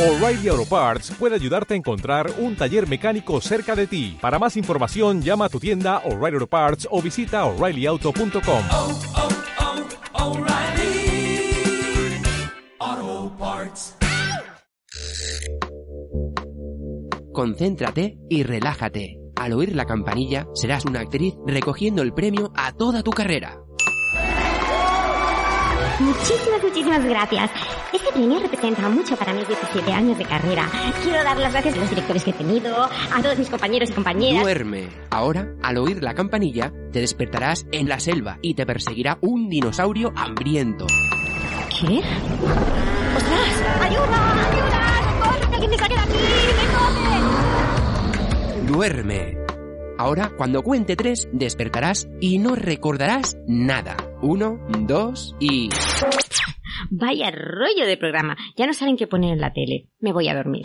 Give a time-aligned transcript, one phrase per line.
[0.00, 4.16] O'Reilly Auto Parts puede ayudarte a encontrar un taller mecánico cerca de ti.
[4.18, 8.62] Para más información, llama a tu tienda O'Reilly Auto Parts o visita oreillyauto.com.
[8.72, 8.98] oh,
[12.78, 13.96] oh, Parts.
[17.34, 19.18] Concéntrate y relájate.
[19.36, 23.58] Al oír la campanilla, serás una actriz recogiendo el premio a toda tu carrera.
[26.00, 27.50] Muchísimas, muchísimas gracias.
[27.92, 30.66] Este premio representa mucho para mis 17 años de carrera.
[31.02, 33.92] Quiero dar las gracias a los directores que he tenido, a todos mis compañeros y
[33.92, 34.42] compañeras.
[34.42, 34.88] Duerme.
[35.10, 40.12] Ahora, al oír la campanilla, te despertarás en la selva y te perseguirá un dinosaurio
[40.16, 40.86] hambriento.
[41.68, 41.98] ¿Qué?
[43.16, 43.62] ¡Ostras!
[43.82, 44.48] ¡Ayuda!
[44.48, 44.80] ¡Ayuda!
[45.04, 45.48] ¡Socorro!
[45.50, 46.18] ¡Que alguien me saque de aquí!
[46.56, 48.72] ¡Me come!
[48.72, 49.39] Duerme.
[50.00, 53.98] Ahora, cuando cuente tres, despertarás y no recordarás nada.
[54.22, 55.68] Uno, dos y...
[56.90, 58.34] Vaya rollo de programa.
[58.56, 59.90] Ya no saben qué poner en la tele.
[60.00, 60.64] Me voy a dormir.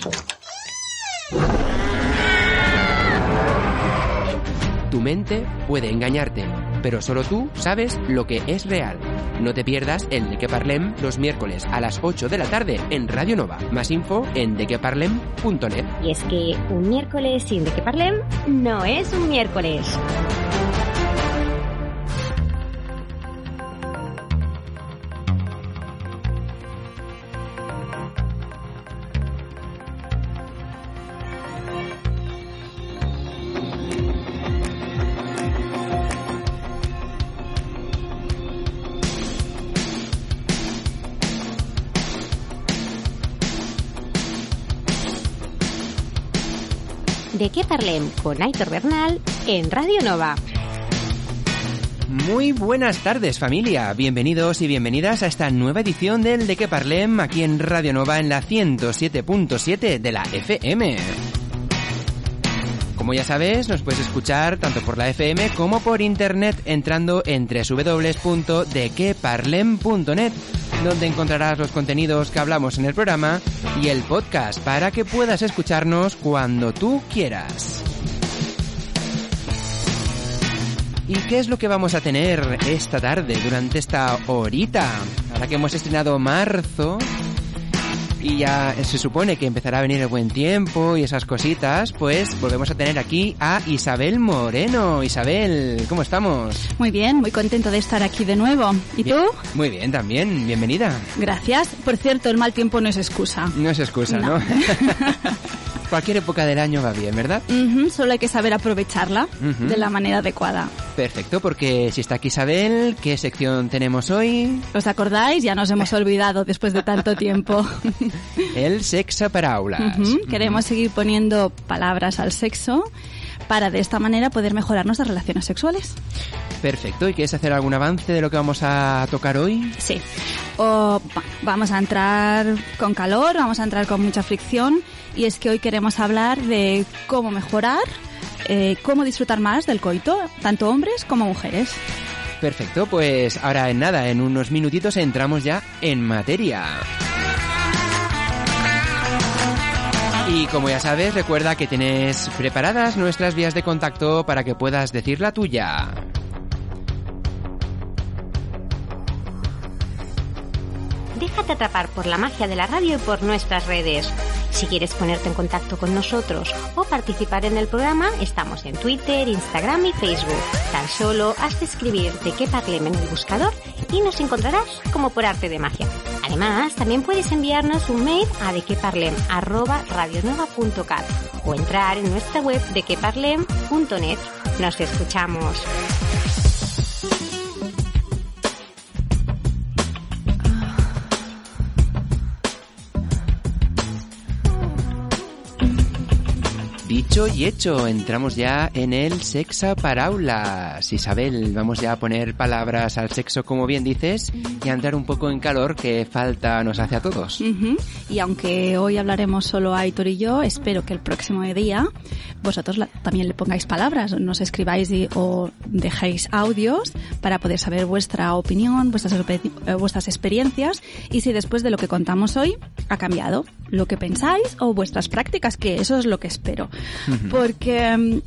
[4.92, 6.46] Tu mente puede engañarte,
[6.82, 8.98] pero solo tú sabes lo que es real.
[9.42, 12.80] No te pierdas el De Que Parlem los miércoles a las 8 de la tarde
[12.90, 13.58] en Radio Nova.
[13.72, 15.86] Más info en dequeparlem.net.
[16.04, 18.16] Y es que un miércoles sin de que parlem
[18.48, 19.98] no es un miércoles.
[47.38, 50.36] De qué parlem con Aitor Bernal en Radio Nova.
[52.08, 57.20] Muy buenas tardes familia, bienvenidos y bienvenidas a esta nueva edición del De Que Parlem
[57.20, 60.96] aquí en Radio Nova en la 107.7 de la FM.
[62.96, 67.48] Como ya sabes, nos puedes escuchar tanto por la FM como por internet entrando en
[67.48, 70.34] www.dequeparlem.net,
[70.86, 73.42] donde encontrarás los contenidos que hablamos en el programa
[73.82, 77.84] y el podcast para que puedas escucharnos cuando tú quieras.
[81.08, 84.88] ¿Y qué es lo que vamos a tener esta tarde durante esta horita?
[85.34, 87.00] Ahora que hemos estrenado marzo
[88.26, 92.40] y ya se supone que empezará a venir el buen tiempo y esas cositas, pues
[92.42, 95.04] volvemos a tener aquí a Isabel Moreno.
[95.04, 96.56] Isabel, ¿cómo estamos?
[96.80, 98.72] Muy bien, muy contento de estar aquí de nuevo.
[98.98, 99.10] ¿Y tú?
[99.16, 101.00] Bien, Muy bien, también, bienvenida.
[101.18, 101.68] Gracias.
[101.86, 103.52] Por cierto, el mal tiempo no es excusa.
[103.56, 104.40] No es excusa, ¿no?
[104.40, 104.46] No.
[105.90, 107.42] Cualquier época del año va bien, ¿verdad?
[107.50, 110.70] Ujú, solo hay que saber aprovecharla de la manera adecuada.
[110.96, 114.62] Perfecto, porque si está aquí Isabel, ¿qué sección tenemos hoy?
[114.74, 115.44] ¿Os acordáis?
[115.44, 117.66] Ya nos hemos olvidado después de tanto tiempo.
[118.56, 119.98] El sexo para aulas.
[120.30, 122.84] Queremos seguir poniendo palabras al sexo
[123.48, 125.94] para de esta manera poder mejorar nuestras relaciones sexuales.
[126.62, 129.72] Perfecto, ¿y quieres hacer algún avance de lo que vamos a tocar hoy?
[129.78, 130.02] Sí.
[130.58, 131.02] O,
[131.44, 132.48] vamos a entrar
[132.80, 134.82] con calor, vamos a entrar con mucha fricción
[135.16, 137.84] y es que hoy queremos hablar de cómo mejorar,
[138.48, 141.74] eh, cómo disfrutar más del coito, tanto hombres como mujeres.
[142.42, 146.66] Perfecto, pues ahora en nada, en unos minutitos entramos ya en materia.
[150.28, 154.92] Y como ya sabes, recuerda que tienes preparadas nuestras vías de contacto para que puedas
[154.92, 155.88] decir la tuya.
[161.16, 164.10] Déjate atrapar por la magia de la radio y por nuestras redes.
[164.52, 169.28] Si quieres ponerte en contacto con nosotros o participar en el programa, estamos en Twitter,
[169.28, 170.40] Instagram y Facebook.
[170.72, 173.52] Tan solo has de escribir de qué en el buscador
[173.92, 175.88] y nos encontrarás como por arte de magia.
[176.24, 181.04] Además, también puedes enviarnos un mail a dequeparlem@radionueva.cat
[181.46, 184.18] o entrar en nuestra web dequeparlem.net.
[184.60, 185.62] Nos escuchamos.
[197.16, 200.92] Dicho y hecho, entramos ya en el sexo para aulas.
[200.92, 204.34] Isabel, vamos ya a poner palabras al sexo como bien dices
[204.66, 207.40] y a entrar un poco en calor que falta nos hace a todos.
[208.10, 211.88] Y aunque hoy hablaremos solo Aitor y yo, espero que el próximo día
[212.44, 216.92] vosotros también le pongáis palabras, nos escribáis o dejéis audios
[217.22, 222.36] para poder saber vuestra opinión, eh, vuestras experiencias y si después de lo que contamos
[222.36, 222.58] hoy
[222.90, 226.70] ha cambiado lo que pensáis o vuestras prácticas, que eso es lo que espero.
[227.30, 228.22] Porque...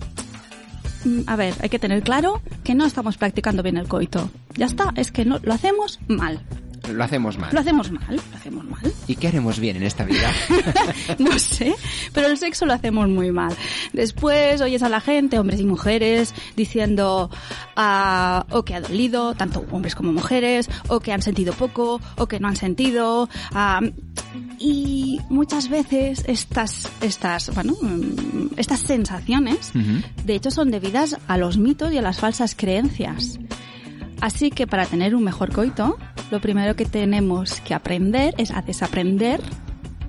[1.04, 4.30] mm, A ver, hay que tener claro que no estamos practicando bien el coito.
[4.56, 6.40] Ya está, es que no lo hacemos mal.
[6.92, 7.50] Lo hacemos mal.
[7.52, 8.92] Lo hacemos mal, lo hacemos mal.
[9.06, 10.32] ¿Y qué haremos bien en esta vida?
[11.18, 11.74] no sé,
[12.12, 13.54] pero el sexo lo hacemos muy mal.
[13.92, 17.30] Después oyes a la gente, hombres y mujeres, diciendo
[17.76, 22.26] ah, o que ha dolido, tanto hombres como mujeres, o que han sentido poco, o
[22.26, 23.28] que no han sentido.
[23.52, 23.80] ah,
[24.58, 30.02] y muchas veces estas, estas, bueno, mm, estas sensaciones, Ujú.
[30.24, 33.38] de hecho, son debidas a los mitos y a las falsas creencias.
[34.20, 35.96] Así que para tener un mejor coito,
[36.30, 39.40] lo primero que tenemos que aprender es a desaprender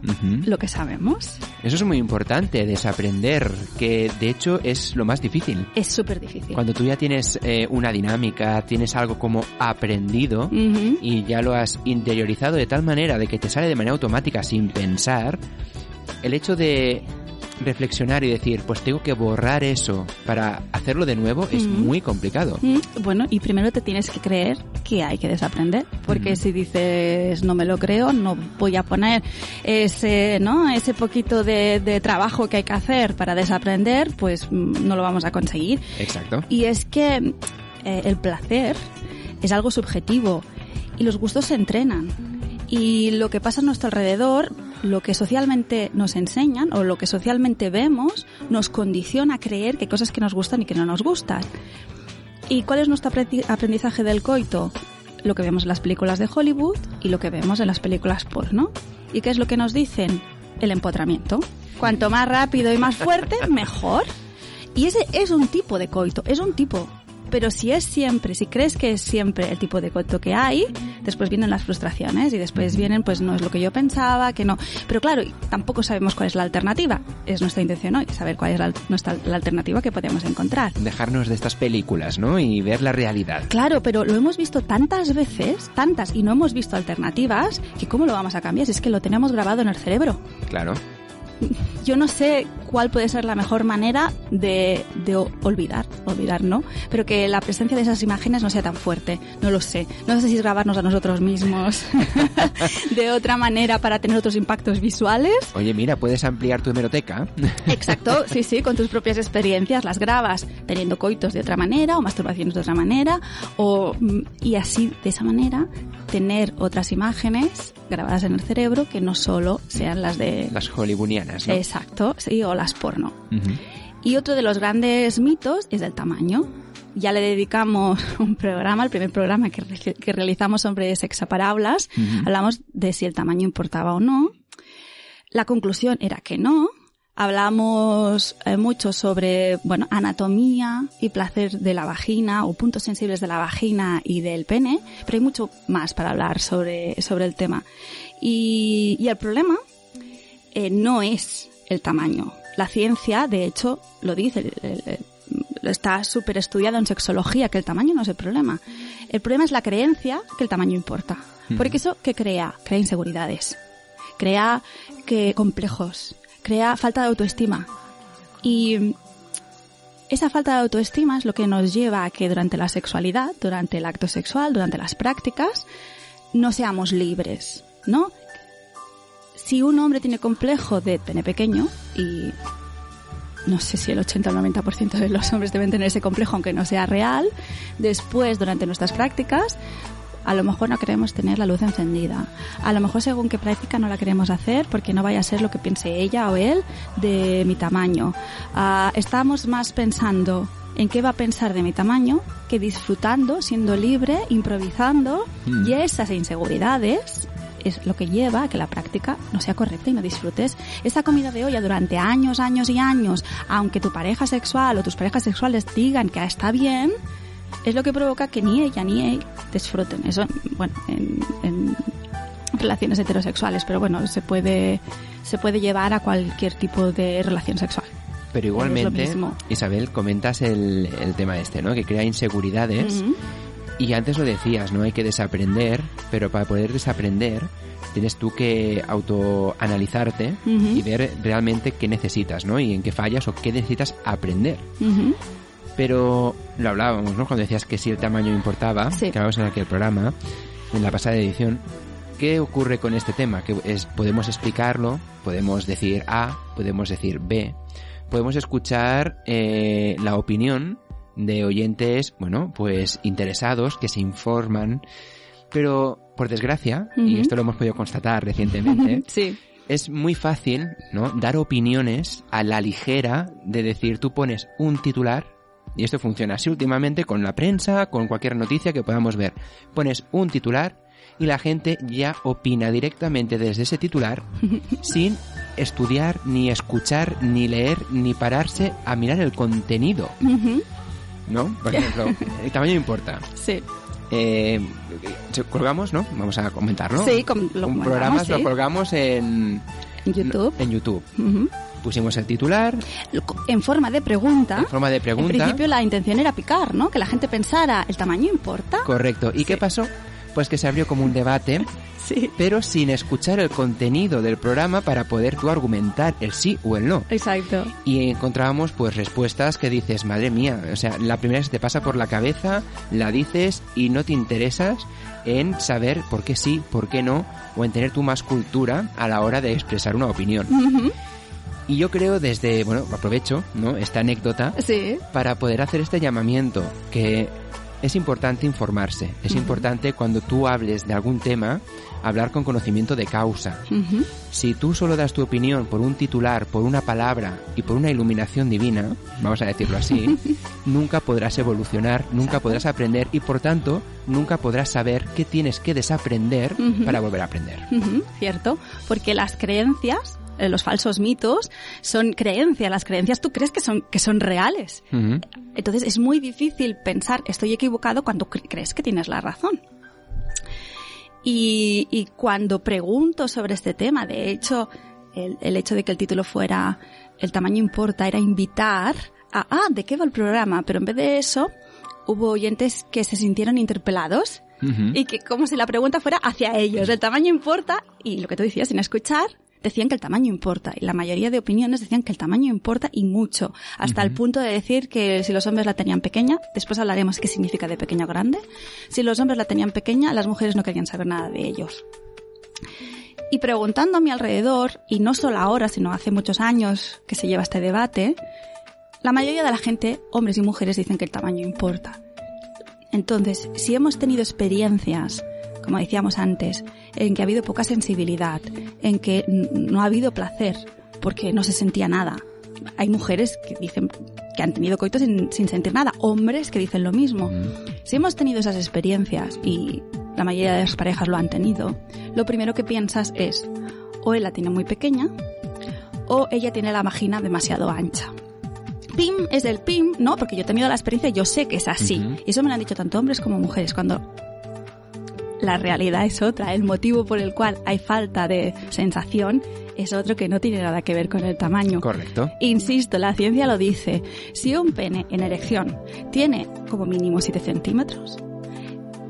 [0.04, 0.44] Ujú.
[0.46, 1.38] lo que sabemos.
[1.64, 5.66] Eso es muy importante, desaprender, que de hecho es lo más difícil.
[5.76, 6.54] Es súper difícil.
[6.54, 10.98] Cuando tú ya tienes eh, una dinámica, tienes algo como aprendido Ujú.
[11.02, 14.42] y ya lo has interiorizado de tal manera de que te sale de manera automática
[14.44, 15.38] sin pensar,
[16.24, 17.04] el hecho de
[17.64, 21.70] reflexionar y decir, pues tengo que borrar eso para hacerlo de nuevo es Ujú.
[21.74, 22.58] muy complicado.
[22.62, 27.44] Mm, Bueno, y primero te tienes que creer que hay que desaprender, porque si dices
[27.44, 29.24] no me lo creo, no voy a poner
[29.64, 30.70] ese, ¿no?
[30.70, 35.02] Ese poquito de, de trabajo que hay que hacer para desaprender, pues mm, no lo
[35.04, 35.80] vamos a conseguir.
[36.00, 36.44] Exacto.
[36.50, 37.34] Y es que
[37.86, 38.76] eh, el placer
[39.42, 40.44] es algo subjetivo
[40.98, 42.10] y los gustos se entrenan.
[42.68, 44.52] Y lo que pasa a nuestro alrededor,
[44.84, 49.88] lo que socialmente nos enseñan o lo que socialmente vemos, nos condiciona a creer que
[49.90, 51.42] cosas que nos gustan y que no nos gustan.
[52.48, 54.72] ¿Y cuál es nuestro aprendi- aprendizaje del coito?
[55.24, 58.26] Lo que vemos en las películas de Hollywood y lo que vemos en las películas
[58.26, 58.72] porno.
[59.14, 60.22] ¿Y qué es lo que nos dicen?
[60.62, 61.40] El empotramiento.
[61.78, 64.04] Cuanto más rápido y más fuerte, mejor.
[64.76, 66.88] Y ese es un tipo de coito, es un tipo.
[67.30, 70.66] Pero si es siempre, si crees que es siempre el tipo de coito que hay,
[71.04, 74.46] después vienen las frustraciones y después vienen, pues no es lo que yo pensaba, que
[74.46, 74.58] no.
[74.88, 77.02] Pero claro, tampoco sabemos cuál es la alternativa.
[77.26, 80.74] Es nuestra intención hoy, saber cuál es la, nuestra, la alternativa que podemos encontrar.
[80.74, 82.40] Dejarnos de estas películas, ¿no?
[82.40, 83.44] Y ver la realidad.
[83.50, 88.06] Claro, pero lo hemos visto tantas veces, tantas, y no hemos visto alternativas, que ¿cómo
[88.06, 88.66] lo vamos a cambiar?
[88.66, 90.20] Si es que lo tenemos grabado en el cerebro.
[90.50, 90.74] Claro.
[91.86, 94.86] Yo no sé cuál puede ser la mejor manera de,
[95.44, 99.50] olvidar, olvidar no, pero que la presencia de esas imágenes no sea tan fuerte, no
[99.50, 99.88] lo sé.
[100.08, 101.84] No sé si es grabarnos a nosotros mismos
[102.96, 105.34] de otra manera para tener otros impactos visuales.
[105.56, 107.28] Oye, mira, puedes ampliar tu hemeroteca.
[107.66, 112.02] Exacto, sí, sí, con tus propias experiencias las grabas teniendo coitos de otra manera o
[112.02, 113.20] masturbaciones de otra manera
[113.58, 115.68] o mm, y así de esa manera
[116.12, 121.29] tener otras imágenes grabadas en el cerebro que no solo sean las de Las hollywoodianas,
[121.48, 121.54] ¿no?
[121.54, 123.14] Exacto, sí, o las porno.
[124.04, 126.48] Y otro de los grandes mitos es el tamaño.
[126.96, 131.90] Ya le dedicamos un programa, el primer programa que, re- que realizamos sobre sexaparábolas.
[131.98, 132.20] Ujú.
[132.26, 134.32] Hablamos de si el tamaño importaba o no.
[135.32, 136.70] La conclusión era que no.
[137.16, 143.28] Hablamos eh, mucho sobre, bueno, anatomía y placer de la vagina o puntos sensibles de
[143.28, 147.64] la vagina y del pene, pero hay mucho más para hablar sobre, sobre el tema.
[148.22, 149.58] Y, y el problema
[150.54, 152.34] eh, no es el tamaño.
[152.58, 154.52] La ciencia, de hecho, lo dice,
[155.64, 158.60] está súper estudiado en sexología, que el tamaño no es el problema.
[159.10, 161.18] El problema es la creencia que el tamaño importa.
[161.58, 162.54] Porque eso, ¿qué crea?
[162.64, 163.58] Crea inseguridades.
[164.18, 164.62] Crea
[165.06, 166.16] que complejos.
[166.44, 167.66] Crea falta de autoestima.
[168.44, 168.96] Y
[170.10, 173.78] esa falta de autoestima es lo que nos lleva a que durante la sexualidad, durante
[173.78, 175.66] el acto sexual, durante las prácticas,
[176.34, 178.12] no seamos libres, ¿no?
[179.50, 182.32] Si un hombre tiene complejo de pene pequeño, y
[183.48, 186.36] no sé si el 80 o el 90% de los hombres deben tener ese complejo,
[186.36, 187.28] aunque no sea real,
[187.80, 189.58] después, durante nuestras prácticas,
[190.24, 192.28] a lo mejor no queremos tener la luz encendida.
[192.62, 195.42] A lo mejor según qué práctica no la queremos hacer porque no vaya a ser
[195.42, 196.62] lo que piense ella o él
[196.98, 198.14] de mi tamaño.
[198.54, 203.76] Ah, estamos más pensando en qué va a pensar de mi tamaño que disfrutando, siendo
[203.76, 205.68] libre, improvisando Mm.
[205.68, 207.28] y esas inseguridades
[207.64, 211.04] es lo que lleva a que la práctica no sea correcta y no disfrutes esa
[211.04, 215.24] comida de olla durante años, años y años, aunque tu pareja sexual o tus parejas
[215.24, 216.92] sexuales digan que está bien,
[217.66, 220.02] es lo que provoca que ni ella ni él disfruten.
[220.08, 220.26] Eso,
[220.58, 221.76] bueno, en, en
[222.54, 224.80] relaciones heterosexuales, pero bueno, se puede,
[225.24, 227.88] se puede llevar a cualquier tipo de relación sexual.
[228.32, 229.16] Pero igualmente.
[229.50, 231.74] Isabel, comentas el, el tema este, ¿no?
[231.74, 233.04] Que crea inseguridades.
[233.80, 234.84] Y antes lo decías, ¿no?
[234.84, 235.82] Hay que desaprender,
[236.12, 237.44] pero para poder desaprender
[237.94, 240.68] tienes tú que autoanalizarte Ujú.
[240.78, 242.60] y ver realmente qué necesitas, ¿no?
[242.60, 244.58] Y en qué fallas o qué necesitas aprender.
[245.76, 247.26] Pero lo hablábamos, ¿no?
[247.26, 249.12] Cuando decías que si el tamaño importaba, Sí.
[249.12, 250.14] que hablábamos en aquel programa,
[250.74, 251.60] en la pasada edición.
[252.18, 253.44] ¿Qué ocurre con este tema?
[253.44, 257.56] Que es, podemos explicarlo, podemos decir A, podemos decir B,
[258.12, 260.80] podemos escuchar eh, la opinión
[261.26, 264.82] de oyentes, bueno, pues interesados, que se informan,
[265.52, 269.38] pero por desgracia, y esto lo hemos podido constatar recientemente, Sí.
[269.68, 271.10] es muy fácil, ¿no?
[271.12, 275.26] Dar opiniones a la ligera de decir, tú pones un titular,
[275.76, 279.34] y esto funciona así últimamente con la prensa, con cualquier noticia que podamos ver.
[279.74, 280.84] Pones un titular
[281.20, 284.24] y la gente ya opina directamente desde ese titular
[284.82, 285.16] sin
[285.58, 290.10] estudiar, ni escuchar, ni leer, ni pararse a mirar el contenido.
[291.30, 291.56] ¿No?
[291.64, 292.06] Por ejemplo,
[292.44, 293.20] el tamaño importa.
[293.36, 293.62] Sí.
[294.12, 294.60] Eh,
[295.50, 296.06] colgamos, ¿no?
[296.18, 297.06] Vamos a comentarlo.
[297.06, 298.32] Sí, com- lo Un programa sí.
[298.32, 299.62] lo colgamos en,
[300.06, 300.54] En YouTube.
[300.60, 301.04] en YouTube.
[301.84, 302.76] Pusimos el titular
[303.48, 304.58] En forma de pregunta.
[304.60, 305.30] en forma de En pregunta.
[305.30, 306.90] principio la intención era picar, ¿no?
[306.90, 308.80] Que la gente pensara, ¿el tamaño importa?
[308.86, 309.32] Correcto.
[309.34, 309.86] ¿Y qué pasó?
[310.34, 311.66] Pues que se abrió como un debate,
[312.06, 312.30] Sí.
[312.38, 316.88] pero sin escuchar el contenido del programa para poder tú argumentar el sí o el
[316.88, 317.04] no.
[317.10, 317.66] Exacto.
[317.86, 321.82] Y encontrábamos pues respuestas que dices, madre mía, o sea, la primera se te pasa
[321.82, 324.78] por la cabeza, la dices y no te interesas
[325.26, 329.08] en saber por qué sí, por qué no, o en tener tú más cultura a
[329.08, 330.48] la hora de expresar una opinión.
[331.68, 333.78] Y yo creo desde, bueno, aprovecho, ¿no?
[333.78, 334.98] Esta anécdota Sí.
[335.14, 337.28] para poder hacer este llamamiento que
[337.82, 341.62] es importante informarse, es importante cuando tú hables de algún tema,
[342.04, 343.60] hablar con conocimiento de causa.
[344.32, 347.90] Si tú solo das tu opinión por un titular, por una palabra y por una
[347.90, 350.18] iluminación divina, vamos a decirlo así,
[350.66, 355.74] nunca podrás evolucionar, nunca podrás aprender y por tanto nunca podrás saber qué tienes que
[355.74, 356.56] desaprender
[356.86, 357.60] para volver a aprender.
[358.20, 358.58] Cierto,
[358.88, 362.70] porque las creencias, los falsos mitos, son creencias.
[362.72, 364.84] Las creencias tú crees que son, que son reales.
[365.56, 369.60] Entonces es muy difícil pensar estoy equivocado cuando cre- crees que tienes la razón.
[371.24, 374.70] Y, y cuando pregunto sobre este tema, de hecho,
[375.16, 376.80] el, el hecho de que el título fuera
[377.18, 378.96] El tamaño importa era invitar
[379.34, 380.62] a, ah, ¿de qué va el programa?
[380.64, 381.50] Pero en vez de eso,
[382.08, 384.42] hubo oyentes que se sintieron interpelados
[384.94, 386.90] y que como si la pregunta fuera hacia ellos.
[386.90, 389.28] El tamaño importa y lo que tú decías, sin escuchar,
[389.64, 390.74] decían que el tamaño importa.
[390.76, 393.54] Y la mayoría de opiniones decían que el tamaño importa y mucho.
[393.78, 397.28] Hasta el punto de decir que si los hombres la tenían pequeña, después hablaremos qué
[397.28, 398.40] significa de pequeña o grande.
[398.90, 401.86] Si los hombres la tenían pequeña, las mujeres no querían saber nada de ellos.
[403.32, 407.28] Y preguntando a mi alrededor, y no solo ahora, sino hace muchos años que se
[407.28, 408.16] lleva este debate,
[409.04, 412.02] la mayoría de la gente, hombres y mujeres, dicen que el tamaño importa.
[412.92, 415.24] Entonces, si hemos tenido experiencias,
[415.64, 416.64] como decíamos antes,
[416.96, 418.42] en que ha habido poca sensibilidad,
[418.82, 420.56] en que no ha habido placer,
[421.02, 422.18] porque no se sentía nada.
[422.78, 423.90] Hay mujeres que dicen
[424.36, 427.30] que han tenido coito sin, sin sentir nada, hombres que dicen lo mismo.
[427.84, 429.82] Si hemos tenido esas experiencias y
[430.18, 431.78] la mayoría de las parejas lo han tenido,
[432.16, 433.50] lo primero que piensas es
[434.04, 435.10] o él la tiene muy pequeña
[436.08, 438.12] o ella tiene la vagina demasiado ancha.
[438.96, 440.18] PIM es del PIM, ¿no?
[440.18, 442.04] Porque yo he tenido la experiencia y yo sé que es así.
[442.26, 443.74] Y eso me lo han dicho tanto hombres como mujeres.
[443.74, 444.02] Cuando
[445.42, 449.42] la realidad es otra, el motivo por el cual hay falta de sensación
[449.78, 451.80] es otro que no tiene nada que ver con el tamaño.
[451.80, 452.30] Correcto.
[452.42, 454.04] Insisto, la ciencia lo dice.
[454.34, 455.78] Si un pene en erección
[456.12, 458.18] tiene como mínimo 7 centímetros,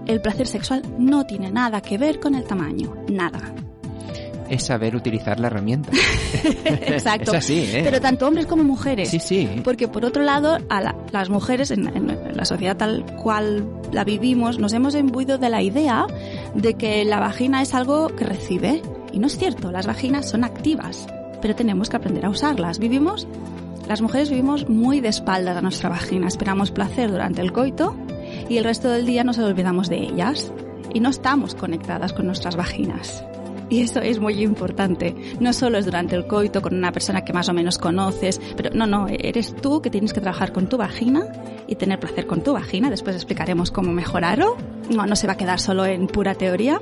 [0.06, 2.96] el placer sexual no tiene nada que ver con el tamaño.
[3.10, 3.54] Nada.
[4.50, 5.92] Es saber utilizar la herramienta.
[6.66, 7.32] Exacto.
[7.32, 7.82] Es así, ¿eh?
[7.84, 9.10] Pero tanto hombres como mujeres.
[9.10, 9.48] Sí, sí.
[9.64, 14.04] Porque por otro lado, a la- las mujeres en, en la sociedad tal cual la
[14.04, 16.08] vivimos, nos hemos imbuido de la idea
[16.56, 18.82] de que la vagina es algo que recibe.
[19.12, 21.08] Y no es cierto, las vaginas son activas,
[21.42, 22.80] pero tenemos que aprender a usarlas.
[22.80, 23.28] Vivimos,
[23.88, 27.96] las mujeres vivimos muy de espaldas a nuestra vagina, esperamos placer durante el coito
[28.50, 30.52] y el resto del día nos olvidamos de ellas.
[30.94, 33.24] Y no estamos conectadas con nuestras vaginas.
[33.70, 35.16] Y eso es muy importante.
[35.40, 38.72] No solo es durante el coito con una persona que más o menos conoces, pero
[38.74, 41.28] no, no, eres tú que tienes que trabajar con tu vagina
[41.68, 42.90] y tener placer con tu vagina.
[42.90, 44.58] Después explicaremos cómo mejorarlo.
[44.90, 46.82] No, no se va a quedar solo en pura teoría.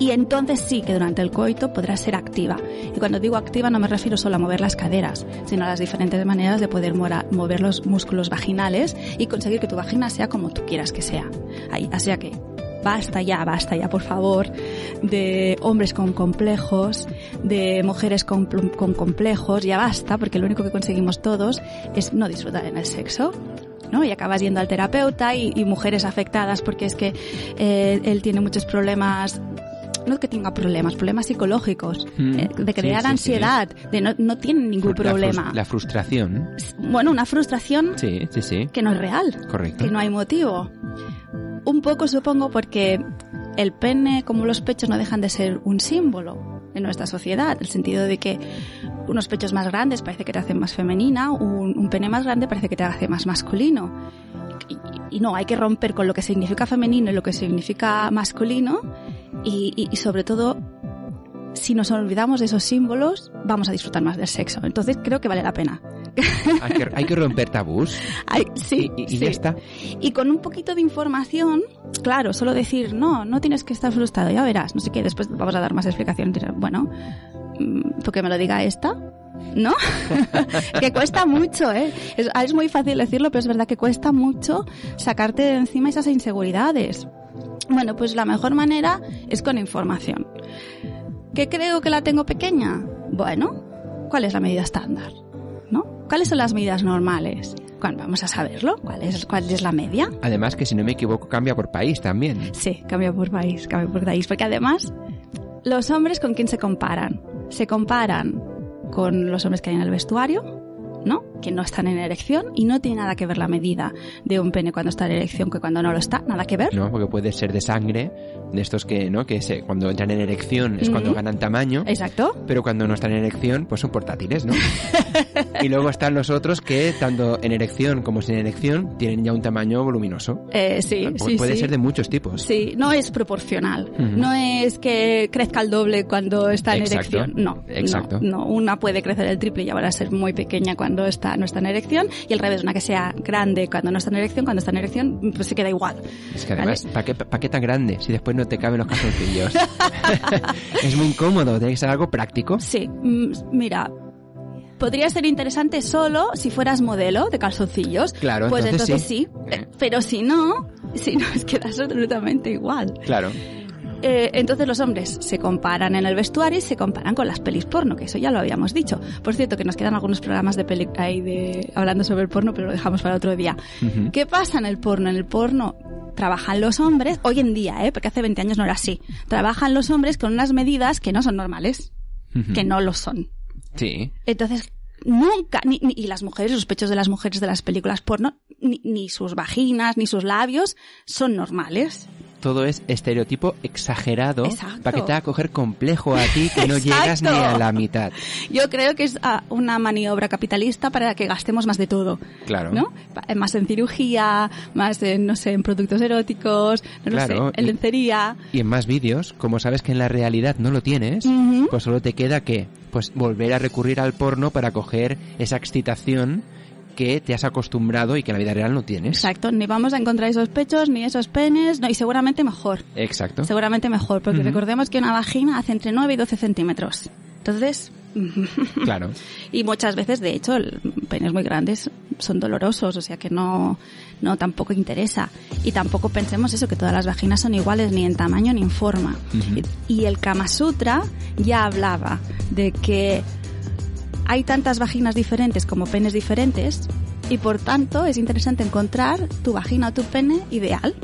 [0.00, 2.56] Y entonces sí que durante el coito podrás ser activa.
[2.94, 5.80] Y cuando digo activa no me refiero solo a mover las caderas, sino a las
[5.80, 10.50] diferentes maneras de poder mover los músculos vaginales y conseguir que tu vagina sea como
[10.50, 11.28] tú quieras que sea.
[11.70, 12.47] Ahí, así que
[12.96, 14.50] basta ya, basta ya, por favor,
[15.02, 17.06] de hombres con complejos,
[17.42, 21.60] de mujeres con, pl- con complejos, ya basta, porque lo único que conseguimos todos
[21.94, 23.32] es no disfrutar en el sexo.
[23.92, 24.04] ¿no?
[24.04, 27.14] Y acabas yendo al terapeuta y, y mujeres afectadas porque es que
[27.56, 29.40] eh, él tiene muchos problemas
[30.06, 33.10] no que tenga problemas, problemas psicológicos, Mm, eh, de crear sí, sí.
[33.12, 35.50] ansiedad, de no, no tienen ningún La frus- problema.
[35.54, 36.50] La frustración.
[36.78, 38.68] Bueno, una frustración Sí, sí, sí.
[38.72, 39.84] que no es real Correcto.
[39.84, 40.70] que no hay motivo.
[41.68, 42.98] Un poco supongo porque
[43.58, 47.66] el pene como los pechos no dejan de ser un símbolo en nuestra sociedad, el
[47.66, 48.40] sentido de que
[49.06, 52.48] unos pechos más grandes parece que te hacen más femenina, un, un pene más grande
[52.48, 53.92] parece que te hace más masculino.
[55.10, 58.80] Y, no, hay que romper con lo que significa femenino y lo que significa masculino
[59.44, 60.56] y sobre todo,
[61.52, 64.60] si nos olvidamos de esos símbolos, vamos a disfrutar más del sexo.
[64.62, 65.82] Entonces creo que vale la pena.
[66.62, 67.98] Hay que, hay que romper tabús.
[68.54, 69.18] Sí, Y, y sí.
[69.18, 69.56] ya está.
[70.00, 71.62] Y con un poquito de información,
[72.02, 75.28] claro, solo decir, no, no tienes que estar frustrado, ya verás, no sé qué, después
[75.30, 76.32] vamos a dar más explicación.
[76.56, 76.90] Bueno,
[77.58, 78.96] mm, ¿tú que me lo diga esta?
[79.54, 79.72] ¿No?
[80.80, 81.92] que cuesta mucho, ¿eh?
[82.16, 84.64] Es, es muy fácil decirlo, pero es verdad que cuesta mucho
[84.96, 87.06] sacarte de encima esas inseguridades.
[87.68, 90.26] Bueno, pues la mejor manera es con información.
[91.34, 92.84] ¿Qué creo que la tengo pequeña?
[93.12, 93.62] Bueno,
[94.10, 95.12] ¿cuál es la medida estándar?
[95.70, 95.84] ¿No?
[96.08, 97.54] ¿Cuáles son las medidas normales?
[97.80, 98.76] ¿Cuál- Vamos a saberlo.
[98.82, 100.10] ¿Cuál es, cuál es la media?
[100.22, 102.54] Además que si no me equivoco cambia por país también.
[102.54, 104.26] Sí, cambia por país, cambia por país.
[104.26, 104.92] Porque además,
[105.64, 107.20] los hombres con quién se comparan?
[107.50, 108.42] Se comparan
[108.90, 110.42] con los hombres que hay en el vestuario,
[111.04, 111.22] ¿no?
[111.40, 113.92] Que no están en erección y no tiene nada que ver la medida
[114.24, 116.74] de un pene cuando está en erección que cuando no lo está, nada que ver.
[116.74, 116.90] ¿no?
[116.90, 118.10] Porque puede ser de sangre,
[118.52, 119.24] de estos que, ¿no?
[119.26, 121.16] Que se, cuando entran en erección es cuando Ujú.
[121.16, 122.36] ganan tamaño, Exacto.
[122.46, 124.52] pero cuando no están en erección, pues son portátiles, ¿no?
[125.62, 129.42] y luego están los otros que, tanto en erección como sin erección, tienen ya un
[129.42, 130.40] tamaño voluminoso.
[130.52, 131.60] Eh, sí, Pu- sí, puede sí.
[131.60, 132.42] ser de muchos tipos.
[132.42, 133.90] Sí, no es proporcional.
[133.92, 134.02] Ujú.
[134.16, 137.18] No es que crezca el doble cuando está en Exacto.
[137.18, 137.32] erección.
[137.42, 138.18] No, Exacto.
[138.20, 138.46] no, no.
[138.46, 141.58] Una puede crecer el triple y llevar a ser muy pequeña cuando está, no está
[141.58, 142.08] en erección.
[142.28, 144.76] Y al revés, una que sea grande cuando no está en erección, cuando está en
[144.78, 145.96] erección, pues se queda igual.
[146.34, 146.94] Es que además, ¿Vale?
[146.94, 149.54] ¿para qué, pa' qué tan grande si después no te caben los calzoncillos?
[150.82, 152.58] es muy incómodo, tiene que ser algo práctico.
[152.60, 153.90] Sí, mm, mira.
[154.78, 158.12] Podría ser interesante solo si fueras modelo de calzoncillos.
[158.12, 159.28] Claro, pues entonces entonces sí.
[159.50, 159.56] sí.
[159.56, 162.94] Eh, Pero si no, si no, es que absolutamente igual.
[163.04, 163.32] Claro.
[164.02, 167.64] Eh, entonces los hombres se comparan en el vestuario y se comparan con las pelis
[167.64, 169.00] porno, que eso ya lo habíamos dicho.
[169.24, 172.54] Por cierto, que nos quedan algunos programas de peli ahí de hablando sobre el porno,
[172.54, 173.56] pero lo dejamos para otro día.
[174.12, 175.10] ¿Qué pasa en el porno?
[175.10, 175.76] En el porno
[176.14, 177.92] trabajan los hombres, hoy en día, ¿eh?
[177.92, 179.00] porque hace 20 años no era así.
[179.28, 181.92] Trabajan los hombres con unas medidas que no son normales,
[182.54, 183.30] que no lo son.
[183.74, 184.12] Sí.
[184.26, 184.70] Entonces,
[185.04, 188.36] nunca, ni, ni- y las mujeres, los pechos de las mujeres de las películas porno,
[188.60, 192.08] ni, ni sus vaginas, ni sus labios son normales.
[192.40, 194.82] Todo es estereotipo exagerado Exacto.
[194.82, 198.12] para que te haga coger complejo a ti que no llegas ni a la mitad.
[198.50, 202.18] Yo creo que es ah, una maniobra capitalista para que gastemos más de todo.
[202.46, 202.72] Claro.
[202.72, 202.92] ¿No?
[203.26, 207.66] Eh, Más en cirugía, más en, no sé, en productos eróticos, no lo sé, en
[207.66, 208.36] lencería.
[208.52, 211.24] Y en más vídeos, como sabes que en la realidad no lo tienes,
[211.70, 216.42] pues solo te queda que pues volver a recurrir al porno para coger esa excitación
[216.98, 219.18] que te has acostumbrado y que en la vida real no tienes.
[219.18, 222.80] Exacto, ni vamos a encontrar esos pechos, ni esos penes, no, y seguramente mejor.
[222.96, 223.44] Exacto.
[223.44, 224.48] Seguramente mejor, porque Ujú.
[224.48, 227.08] recordemos que una vagina hace entre 9 y 12 centímetros.
[227.38, 227.92] Entonces,
[228.82, 229.10] Claro.
[229.52, 230.56] y muchas veces, de hecho,
[231.08, 233.78] penes muy grandes son dolorosos, o sea que no,
[234.20, 235.30] no tampoco interesa.
[235.62, 238.70] Y tampoco pensemos eso, que todas las vaginas son iguales ni en tamaño ni en
[238.70, 239.14] forma.
[239.32, 239.62] Ujú.
[239.86, 241.04] Y el Kama Sutra
[241.36, 242.18] ya hablaba
[242.50, 243.22] de que
[244.28, 246.86] hay tantas vaginas diferentes como penes diferentes
[247.30, 250.94] y por tanto es interesante encontrar tu vagina o tu pene ideal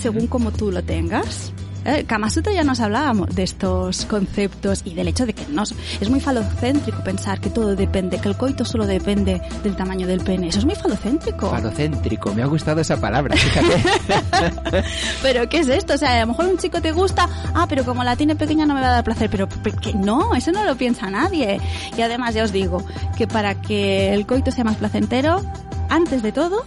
[0.00, 1.52] según como tú lo tengas.
[1.86, 5.72] Eh, Kama Sutra ya nos hablábamos de estos conceptos y del hecho de que nos,
[6.00, 10.20] es muy falocéntrico pensar que todo depende, que el coito solo depende del tamaño del
[10.20, 10.48] pene.
[10.48, 11.48] Eso es muy falocéntrico.
[11.48, 12.34] Falocéntrico.
[12.34, 13.84] Me ha gustado esa palabra, fíjate.
[15.22, 15.94] Pero ¿qué es esto?
[15.94, 18.66] O sea, a lo mejor un chico te gusta, ah, pero como la tiene pequeña
[18.66, 21.60] no me va a dar placer, pero pero que no, eso no lo piensa nadie.
[21.96, 22.84] Y además ya os digo
[23.16, 25.40] que para que el coito sea más placentero,
[25.88, 26.64] antes de todo,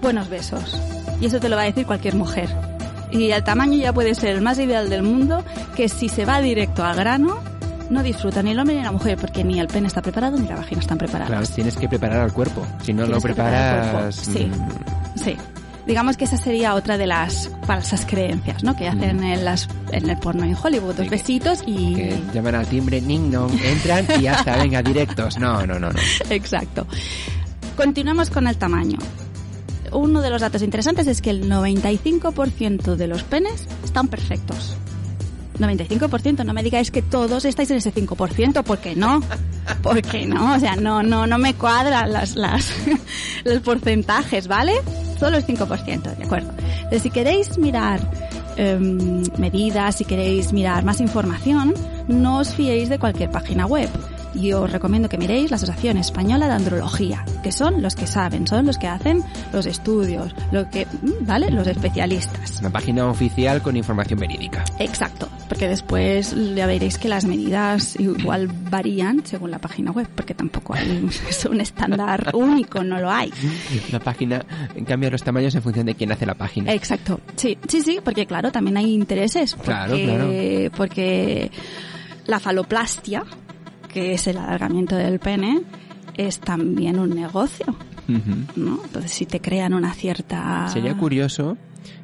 [0.00, 0.80] buenos besos.
[1.20, 2.75] Y eso te lo va a decir cualquier mujer.
[3.10, 5.44] Y el tamaño ya puede ser el más ideal del mundo,
[5.76, 7.38] que si se va directo al grano,
[7.90, 10.48] no disfruta ni el hombre ni la mujer, porque ni el pene está preparado ni
[10.48, 11.28] la vagina están preparadas.
[11.28, 12.66] claro, tienes que preparar al cuerpo.
[12.82, 14.14] Si no lo Tienes preparas...
[14.16, 14.46] sí.
[14.50, 15.36] mm, Sí.
[15.86, 18.74] Digamos que esa sería otra de las falsas creencias, ¿no?
[18.74, 20.96] Que hacen en, las, en el porno en Hollywood.
[20.96, 21.94] Dos Sí, besitos y...
[21.94, 25.38] Que llaman al timbre, ning dong, entran y ya está, venga, directos.
[25.38, 25.98] No, no, no, no.
[26.30, 26.88] Exacto.
[27.76, 28.98] Continuamos con el tamaño.
[29.96, 34.76] Uno de los datos interesantes es que el 95% de los penes están perfectos.
[35.58, 39.22] 95%, no me digáis que todos estáis en ese 5%, porque no,
[39.82, 42.70] porque no, o sea, no, no, no me cuadran las, las,
[43.44, 44.74] los porcentajes, ¿vale?
[45.18, 46.52] Solo el 5%, de acuerdo.
[46.58, 47.98] Entonces, si queréis mirar
[48.58, 51.72] em, medidas, si queréis mirar más información,
[52.06, 53.88] no os fiéis de cualquier página web.
[54.36, 58.46] Y os recomiendo que miréis la Asociación Española de Andrología, que son los que saben,
[58.46, 61.50] son los que hacen los estudios, lo que, mm, ¿vale?
[61.50, 62.60] Los especialistas.
[62.60, 64.64] Una página oficial con información verídica.
[64.78, 70.34] Exacto, porque después ya veréis que las medidas igual varían según la página web, porque
[70.34, 73.32] tampoco hay es un estándar único, no lo hay.
[73.90, 74.44] La página
[74.86, 76.72] cambia los tamaños en función de quién hace la página.
[76.72, 79.54] Exacto, sí, sí, sí, porque claro, también hay intereses.
[79.54, 80.30] Porque, Claro, claro.
[80.76, 81.50] Porque
[82.26, 83.24] la faloplastia,
[83.96, 85.62] que es el alargamiento del pene,
[86.18, 87.64] es también un negocio.
[88.54, 88.80] ¿no?
[88.84, 90.68] Entonces, si te crean una cierta...
[90.68, 91.56] Sería curioso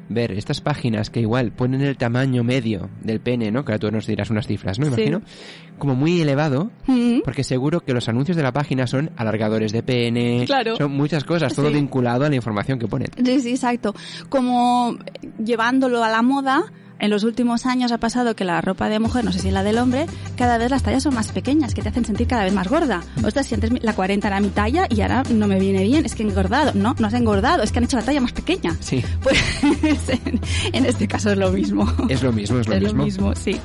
[0.09, 3.63] ver estas páginas que igual ponen el tamaño medio del pene, ¿no?
[3.63, 4.87] Que ahora tú nos dirás unas cifras, ¿no?
[4.87, 4.91] Sí.
[4.93, 5.21] Imagino.
[5.77, 6.71] Como muy elevado,
[7.23, 10.75] porque seguro que los anuncios de la página son alargadores de pene, Claro.
[10.77, 11.75] son muchas cosas, todo Sí.
[11.75, 13.09] vinculado a la información que ponen.
[13.23, 13.93] Sí, sí, exacto.
[14.29, 14.97] Como
[15.45, 16.63] llevándolo a la moda,
[17.03, 19.61] en los últimos años ha pasado que la ropa de mujer, no sé si la
[19.61, 20.05] del hombre,
[20.37, 23.01] cada vez las tallas son más pequeñas, que te hacen sentir cada vez más gorda.
[23.25, 26.15] Ostras, si antes la 40 era mi talla y ahora no me viene bien, es
[26.15, 26.71] que he engordado.
[26.75, 28.75] No, no has engordado, es que han hecho la talla más pequeña.
[28.79, 29.37] Sí, Pues
[30.09, 30.39] en,
[30.73, 31.91] en este caso es lo mismo.
[32.07, 32.97] es lo mismo, es lo Es mismo.
[32.97, 33.59] lo mismo, sí.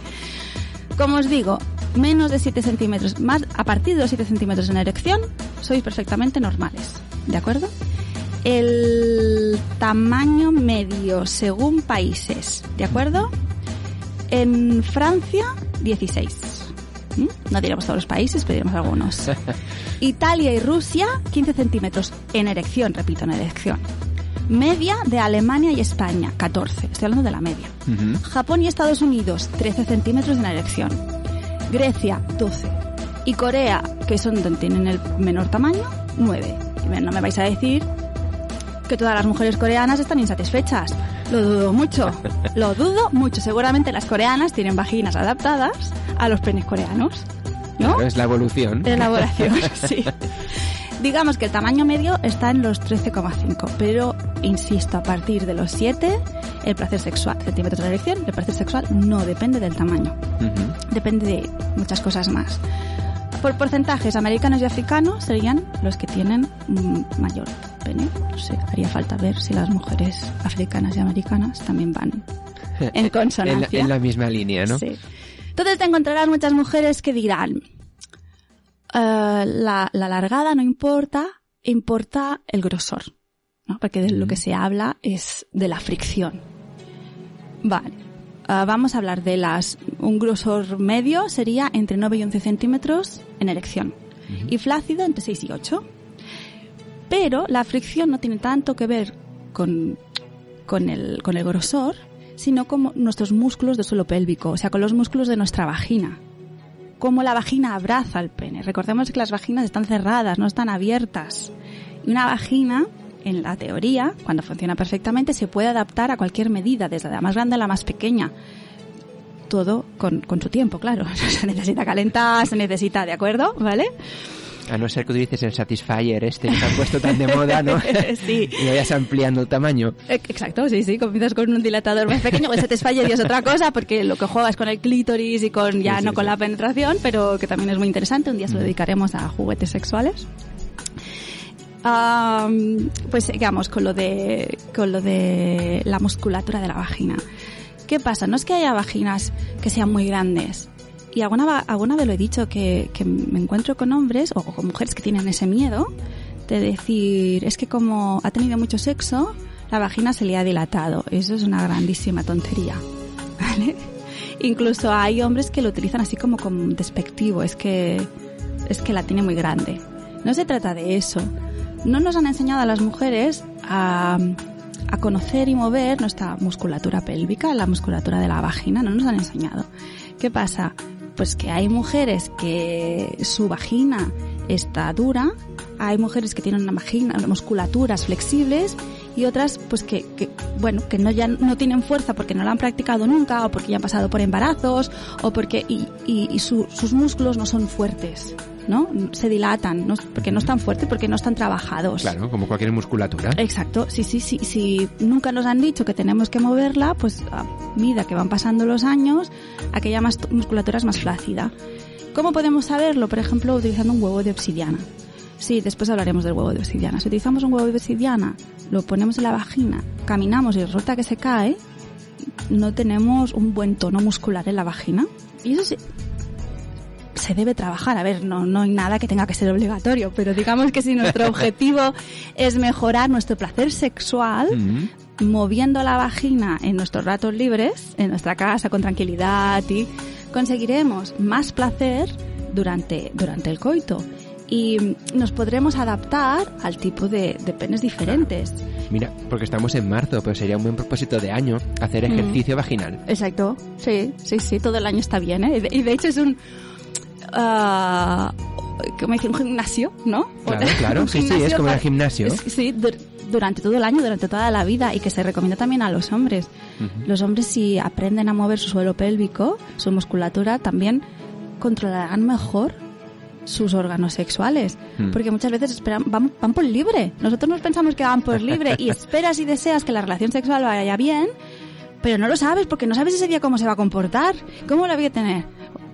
[0.96, 1.58] Como os digo,
[1.94, 5.20] menos de 7 centímetros, más a partir de los 7 centímetros en erección,
[5.60, 6.94] sois perfectamente normales.
[7.28, 7.68] ¿De acuerdo?
[8.44, 13.30] El tamaño medio según países, ¿de acuerdo?
[14.30, 15.46] En Francia,
[15.82, 16.36] 16.
[17.16, 17.26] ¿Mm?
[17.50, 19.30] No diremos todos los países, pero diremos algunos.
[20.00, 23.78] Italia y Rusia, 15 centímetros en erección, repito, en erección.
[24.48, 26.86] Media de Alemania y España, 14.
[26.86, 27.68] Estoy hablando de la media.
[28.22, 30.88] Japón y Estados Unidos, 13 centímetros en erección.
[31.70, 32.68] Grecia, 12.
[33.26, 35.84] Y Corea, que son donde tienen el menor tamaño,
[36.16, 36.58] 9.
[36.84, 37.84] Y no me vais a decir
[38.88, 40.94] que todas las mujeres coreanas están insatisfechas.
[41.30, 42.10] Lo dudo mucho.
[42.54, 43.40] Lo dudo mucho.
[43.40, 47.22] Seguramente las coreanas tienen vaginas adaptadas a los penes coreanos.
[47.78, 47.94] ¿No?
[47.94, 48.84] Claro, es la evolución.
[48.84, 50.04] Elaboración, sí.
[51.02, 55.70] Digamos que el tamaño medio está en los 13,5, pero insisto, a partir de los
[55.70, 56.18] 7,
[56.64, 60.12] el placer sexual, centímetros de erección, el placer sexual no depende del tamaño,
[60.90, 62.58] depende de muchas cosas más.
[63.42, 67.46] Por porcentajes, americanos y africanos serían los que tienen mm, mayor
[67.84, 68.08] pene.
[68.30, 72.24] No sé, haría falta ver si las mujeres africanas y americanas también van
[72.80, 73.80] en En la, consonancia.
[73.80, 74.78] en la misma línea, ¿no?
[74.78, 74.96] Sí.
[75.50, 77.62] Entonces te encontrarás muchas mujeres que dirán,
[78.94, 81.26] "Eh, la, la largada no importa,
[81.62, 83.02] importa el grosor,
[83.66, 83.78] ¿no?
[83.78, 86.40] Porque de lo que se habla es de la fricción.
[87.62, 88.07] Vale.
[88.50, 93.20] Ah, vamos a hablar de las, un grosor medio sería entre 9 y 11 centímetros
[93.40, 93.94] en erección.
[94.48, 95.84] Y flácido entre 6 y 8.
[97.10, 99.12] Pero la fricción no tiene tanto que ver
[99.52, 99.98] con,
[100.64, 101.96] con, el, con el grosor,
[102.36, 106.18] sino con nuestros músculos del suelo pélvico, o sea, con los músculos de nuestra vagina.
[106.98, 108.62] Cómo la vagina abraza el pene.
[108.62, 111.52] Recordemos que las vaginas están cerradas, no están abiertas.
[112.06, 112.86] Y una vagina,
[113.24, 117.34] en la teoría, cuando funciona perfectamente, se puede adaptar a cualquier medida, desde la más
[117.34, 118.30] grande a la más pequeña.
[119.48, 121.04] Todo con, con su tiempo, claro.
[121.16, 123.54] Se necesita calentar, se necesita, ¿de acuerdo?
[123.58, 123.86] ¿Vale?
[124.70, 127.62] A no ser que utilices el Satisfyer este que se ha puesto tan de moda,
[127.62, 127.80] ¿no?
[128.26, 128.50] Sí.
[128.62, 129.94] y vayas ampliando el tamaño.
[130.10, 133.40] Eh, Exacto, sí, sí, comienzas con un dilatador más pequeño, el Satisfyer ya es otra
[133.40, 136.24] cosa, porque lo que juegas con el clítoris y con, ya Sí, sí, no con
[136.24, 136.30] sí.
[136.30, 139.70] la penetración, pero que también es muy interesante, un día se lo dedicaremos a juguetes
[139.70, 140.26] sexuales.
[143.10, 147.16] Pues sigamos con lo de, con lo de la musculatura de la vagina.
[147.86, 148.26] ¿Qué pasa?
[148.26, 150.68] No es que haya vaginas que sean muy grandes.
[151.14, 154.66] Y alguna, alguna vez lo he dicho que, que me encuentro con hombres o con
[154.66, 155.86] mujeres que tienen ese miedo
[156.48, 159.34] de decir, es que como ha tenido mucho sexo,
[159.70, 161.04] la vagina se le ha dilatado.
[161.10, 162.74] Eso es una grandísima tontería.
[163.40, 163.76] ¿Vale?
[164.40, 168.00] Incluso hay hombres que lo utilizan así como, como despectivo, es que,
[168.68, 169.80] es que la tiene muy grande.
[170.24, 171.20] No se trata de eso.
[171.84, 174.18] No nos han enseñado a las mujeres a,
[174.90, 179.14] a conocer y mover nuestra musculatura pélvica, la musculatura de la vagina, no nos han
[179.16, 179.64] enseñado.
[180.18, 180.74] ¿Qué pasa?
[181.16, 184.10] Pues que hay mujeres que su vagina
[184.48, 185.30] está dura,
[185.78, 188.76] hay mujeres que tienen una vagina, musculaturas flexibles
[189.16, 190.04] y otras pues que,
[190.60, 193.68] bueno que no ya no tienen fuerza porque no la han practicado nunca o porque
[193.68, 194.90] ya han pasado por embarazos
[195.22, 198.34] o porque y, y, y su- sus músculos no son fuertes
[198.68, 202.72] no se dilatan no, porque no están fuertes porque no están trabajados Claro, como cualquier
[202.72, 203.30] musculatura.
[203.36, 204.38] Exacto, sí, sí, sí.
[204.42, 207.44] Si nunca nos han dicho que tenemos que moverla, pues a
[207.76, 209.32] medida que van pasando los años,
[209.72, 211.50] aquella musculatura es más flácida.
[212.14, 213.08] ¿Cómo podemos saberlo?
[213.08, 214.78] Por ejemplo, utilizando un huevo de obsidiana.
[215.38, 217.00] Sí, después hablaremos del huevo de obsidiana.
[217.00, 218.34] Si utilizamos un huevo de obsidiana,
[218.70, 221.56] lo ponemos en la vagina, caminamos y resulta que se cae,
[222.50, 225.06] no tenemos un buen tono muscular en la vagina.
[225.44, 225.76] Y eso sí,
[227.18, 227.98] se debe trabajar.
[227.98, 230.94] A ver, no, no hay nada que tenga que ser obligatorio, pero digamos que si
[230.94, 231.92] nuestro objetivo
[232.36, 235.24] es mejorar nuestro placer sexual, Mm.
[235.24, 239.86] moviendo la vagina en nuestros ratos libres, en nuestra casa con tranquilidad y
[240.32, 242.08] conseguiremos más placer
[242.52, 243.98] durante, durante el coito.
[244.50, 248.54] Y nos podremos adaptar al tipo de, de penes diferentes.
[248.90, 252.12] Mira, porque estamos en marzo, pero sería un buen propósito de año hacer Mm.
[252.12, 252.98] ejercicio vaginal.
[253.08, 255.62] Exacto, sí, sí, sí, todo el año está bien, ¿eh?
[255.70, 256.36] Y de hecho es un...
[259.00, 259.28] ¿Cómo dice?
[259.28, 260.28] Un gimnasio, ¿no?
[260.46, 262.30] Claro, claro, Un sí, sí, es como para- gimnasio.
[262.30, 262.96] sí, dur-
[263.30, 266.12] durante todo el año, durante toda la vida y que se recomienda también a los
[266.12, 266.48] hombres.
[267.06, 271.02] Los hombres si aprenden a mover su suelo pélvico, su musculatura, también
[271.58, 272.72] controlarán mejor
[273.44, 274.78] sus órganos sexuales.
[274.98, 275.10] Mm.
[275.10, 277.12] Porque muchas veces esperan, van, van por libre.
[277.20, 280.62] Nosotros nos pensamos que van por libre y esperas y deseas que la relación sexual
[280.62, 281.28] vaya bien,
[282.02, 284.34] pero no lo sabes porque no sabes ese día cómo se va a comportar.
[284.68, 285.44] ¿Cómo la voy a tener?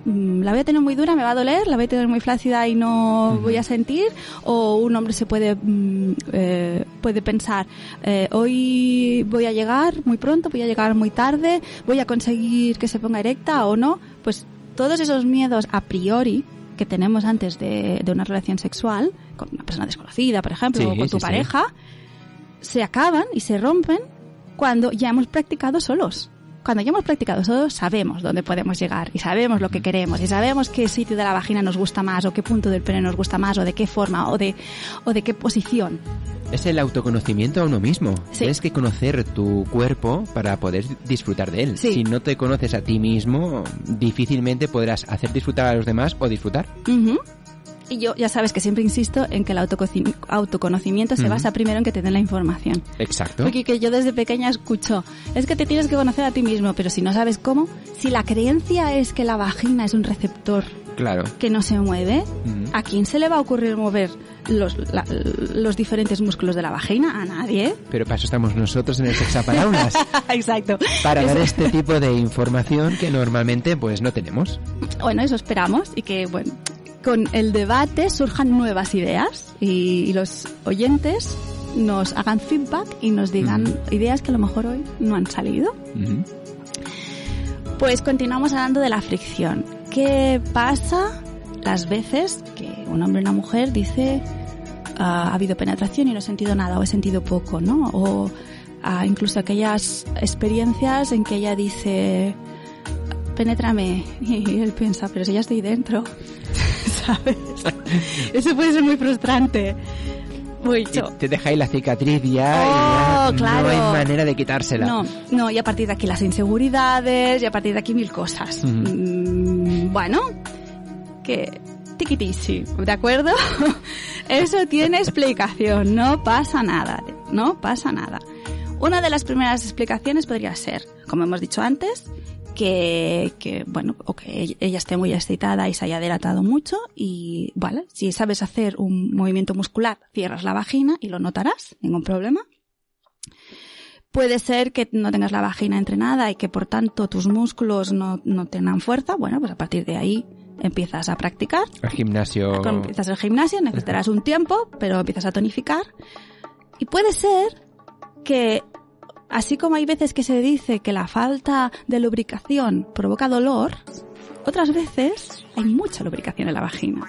[0.05, 1.67] Mm, ¿La voy a tener muy dura, me va a doler?
[1.67, 4.05] ¿La voy a tener muy flácida y no voy a sentir?
[4.43, 7.65] ¿O un hombre se puede, mm, eh, puede pensar,
[8.03, 12.77] eh, hoy voy a llegar muy pronto, voy a llegar muy tarde, voy a conseguir
[12.77, 13.99] que se ponga erecta o no?
[14.23, 16.43] Pues todos esos miedos a priori
[16.77, 20.87] que tenemos antes de, de una relación sexual, con una persona desconocida, por ejemplo, Sí,
[20.87, 21.21] o con tu sí.
[21.21, 21.73] pareja,
[22.61, 23.99] se acaban y se rompen
[24.57, 26.29] cuando ya hemos practicado solos.
[26.65, 30.25] Cuando ya hemos practicado solos, sabemos dónde podemos llegar y sabemos lo que queremos y
[30.25, 33.15] sabemos qué sitio de la vagina nos gusta más o qué punto del pene nos
[33.15, 34.55] gusta más o de qué forma o de,
[35.03, 35.99] o de qué posición.
[36.51, 38.15] Es el autoconocimiento a uno mismo.
[38.31, 38.39] Sí.
[38.39, 41.77] Tienes que conocer tu cuerpo para poder disfrutar de él.
[41.77, 41.93] Sí.
[41.93, 46.27] Si no te conoces a ti mismo, difícilmente podrás hacer disfrutar a los demás o
[46.27, 46.65] disfrutar.
[46.87, 47.19] Ujú.
[47.89, 51.83] Y yo ya sabes que siempre insisto en que el autoconocimiento se basa primero en
[51.83, 52.81] que te den la información.
[52.99, 53.43] Exacto.
[53.43, 55.03] Porque que yo desde pequeña escucho,
[55.35, 57.67] es que te tienes que conocer a ti mismo, pero si no sabes cómo,
[57.97, 60.63] si la creencia es que la vagina es un receptor
[60.95, 61.23] Claro.
[61.39, 62.23] que no se mueve.
[62.73, 64.09] ¿a quién se le va a ocurrir mover
[64.49, 65.05] los, la-
[65.53, 67.21] los diferentes músculos de la vagina?
[67.21, 67.75] A nadie.
[67.91, 69.93] Pero para eso estamos nosotros en el Sexapalabras.
[70.29, 70.77] Exacto.
[71.03, 74.59] para dar este tipo de información que normalmente pues no tenemos.
[74.99, 76.53] Bueno, eso esperamos y que, bueno,
[77.05, 81.37] con el debate surjan nuevas ideas y, y los oyentes
[81.75, 83.95] nos hagan feedback y nos digan Ujú.
[83.95, 85.71] ideas que a lo mejor hoy no han salido.
[85.93, 86.23] Ujú.
[87.77, 89.63] Pues continuamos hablando de la fricción.
[89.91, 91.21] ¿Qué pasa
[91.61, 94.23] las veces que un hombre o una mujer dice
[94.97, 97.89] "Ah, ha habido penetración y no he sentido nada o he sentido poco, ¿no?
[97.93, 98.31] O
[98.81, 102.33] ah, incluso aquellas experiencias en que ella dice
[103.35, 106.03] penétrame y él piensa, pero si ya estoy dentro,
[107.05, 107.37] ¿sabes?
[108.33, 109.75] Eso puede ser muy frustrante.
[110.63, 112.67] Muy Y cho- te deja ahí la cicatriz ya y
[113.27, 113.63] Oh, ya claro.
[113.63, 114.85] no hay manera de quitársela.
[114.87, 118.11] No, no, y a partir de aquí las inseguridades, y a partir de aquí mil
[118.11, 118.61] cosas.
[118.63, 120.21] Mm, bueno,
[121.23, 121.61] que
[121.97, 123.31] tiquitichi, ¿de acuerdo?
[124.29, 128.19] Eso tiene explicación, no pasa nada, no pasa nada.
[128.79, 132.05] Una de las primeras explicaciones podría ser, como hemos dicho antes,
[132.55, 137.51] que, que bueno, o que ella esté muy excitada y se haya dilatado mucho y,
[137.55, 142.41] vale, si sabes hacer un movimiento muscular, cierras la vagina y lo notarás, ningún problema.
[144.11, 148.21] Puede ser que no tengas la vagina entrenada y que por tanto tus músculos no,
[148.23, 149.17] no tengan fuerza.
[149.17, 150.25] Bueno, pues a partir de ahí
[150.61, 151.65] empiezas a practicar.
[151.81, 152.61] El gimnasio.
[152.61, 155.83] Cuando empiezas el gimnasio necesitarás un tiempo, pero empiezas a tonificar.
[156.79, 157.61] Y puede ser
[158.23, 158.63] que,
[159.29, 163.73] así como hay veces que se dice que la falta de lubricación provoca dolor,
[164.45, 167.07] otras veces hay mucha lubricación en la vagina.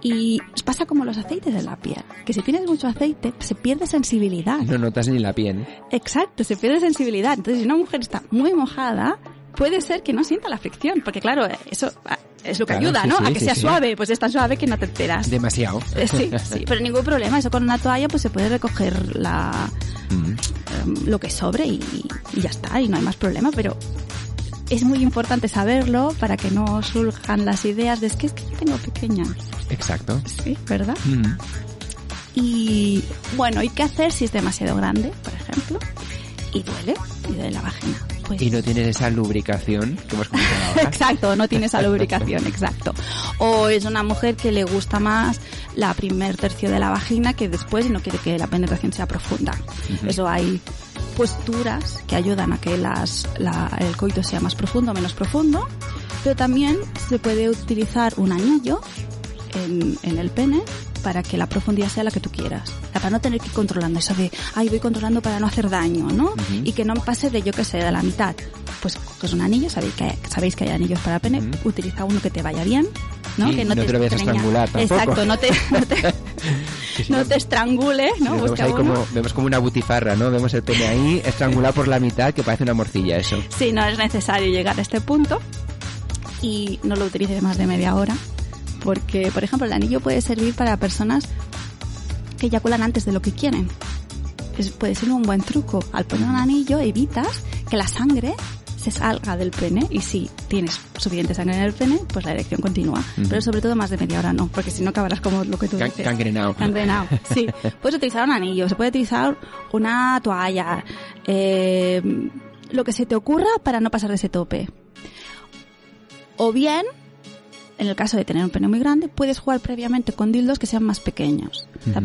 [0.00, 3.86] Y pasa como los aceites de la piel, que si tienes mucho aceite se pierde
[3.86, 4.60] sensibilidad.
[4.60, 5.66] No notas ni la piel.
[5.90, 7.32] Exacto, se pierde sensibilidad.
[7.32, 9.18] Entonces, si una mujer está muy mojada,
[9.58, 12.86] puede ser que no sienta la fricción, porque claro, eso ah, es lo que Claro,
[12.86, 13.18] ayuda, sí, ¿no?
[13.18, 15.28] sí, a que sí, sea suave, pues es tan suave que no te enteras.
[15.28, 15.82] Demasiado.
[15.96, 17.38] Eh, Sí, sí, pero ningún problema.
[17.38, 19.68] Eso con una toalla pues se puede recoger la,
[20.10, 20.30] Mm.
[20.30, 21.80] em, lo que sobre y,
[22.32, 23.76] y ya está, y no hay más problema, pero
[24.70, 28.42] es muy importante saberlo para que no surjan las ideas de es que es que
[28.44, 29.24] yo tengo pequeña.
[29.68, 30.18] Exacto.
[30.44, 30.96] Sí, ¿verdad?
[31.04, 31.24] Mm.
[32.34, 33.02] Y
[33.36, 35.78] bueno, ¿y qué hacer si es demasiado grande, por ejemplo?
[36.54, 36.94] Y duele,
[37.28, 37.98] y duele la vagina.
[38.28, 40.82] Pues Y no tienes esa lubricación que hemos comentado ahora.
[40.88, 42.94] Exacto, no tiene esa lubricación, exacto.
[43.38, 45.40] O es una mujer que le gusta más
[45.74, 49.06] la primer tercio de la vagina que después y no quiere que la penetración sea
[49.06, 49.58] profunda.
[50.06, 50.60] Eso hay
[51.16, 55.66] posturas que ayudan a que las, la- el coito sea más profundo o menos profundo,
[56.22, 58.80] pero también se puede utilizar un anillo
[59.54, 60.62] en, en el pene
[61.08, 62.70] para que la profundidad sea la que tú quieras.
[62.92, 66.06] Para no tener que ir controlando eso de, ay, voy controlando para no hacer daño,
[66.12, 66.34] ¿no?
[66.64, 68.36] Y que no pase de, yo que sé, de la mitad.
[68.82, 71.70] Pues coges un anillo, sabéis que, sabéis que hay anillos para pene, Ujú.
[71.70, 72.86] utiliza uno que te vaya bien
[73.38, 73.48] ¿no?
[73.48, 75.00] Sí, que no te lo vayas a estrangular tampoco.
[75.00, 76.14] Exacto, no te, no te,
[77.02, 78.32] si no te estrangule, si ¿no?
[78.32, 80.30] nos vemos, ahí como, vemos como una butifarra, ¿no?
[80.30, 83.42] Vemos el pene ahí estrangulado por la mitad que parece una morcilla eso.
[83.56, 85.40] Sí, no es necesario llegar a este punto
[86.42, 88.14] y no lo utilices más de media hora
[88.84, 91.24] porque, por ejemplo, el anillo puede servir para personas
[92.38, 93.68] que eyaculan antes de lo que quieren.
[94.56, 95.80] Es- puede ser un buen truco.
[95.92, 98.34] Al poner un anillo evitas que la sangre
[98.76, 102.60] se salga del pene y si tienes suficiente sangre en el pene, pues la erección
[102.60, 103.02] continúa.
[103.28, 105.66] Pero sobre todo más de media hora no, porque si no acabarás como lo que
[105.68, 106.04] tú Can- dices.
[106.04, 106.54] cangrenao.
[106.54, 107.46] Cangrenao, sí.
[107.82, 109.36] Puedes utilizar un anillo, se puede utilizar
[109.72, 110.84] una toalla,
[111.26, 112.00] eh,
[112.70, 114.68] lo que se te ocurra para no pasar de ese tope.
[116.36, 116.84] O bien,
[117.78, 120.66] en el caso de tener un pene muy grande, puedes jugar previamente con dildos que
[120.66, 121.68] sean más pequeños.
[121.88, 122.02] O sea,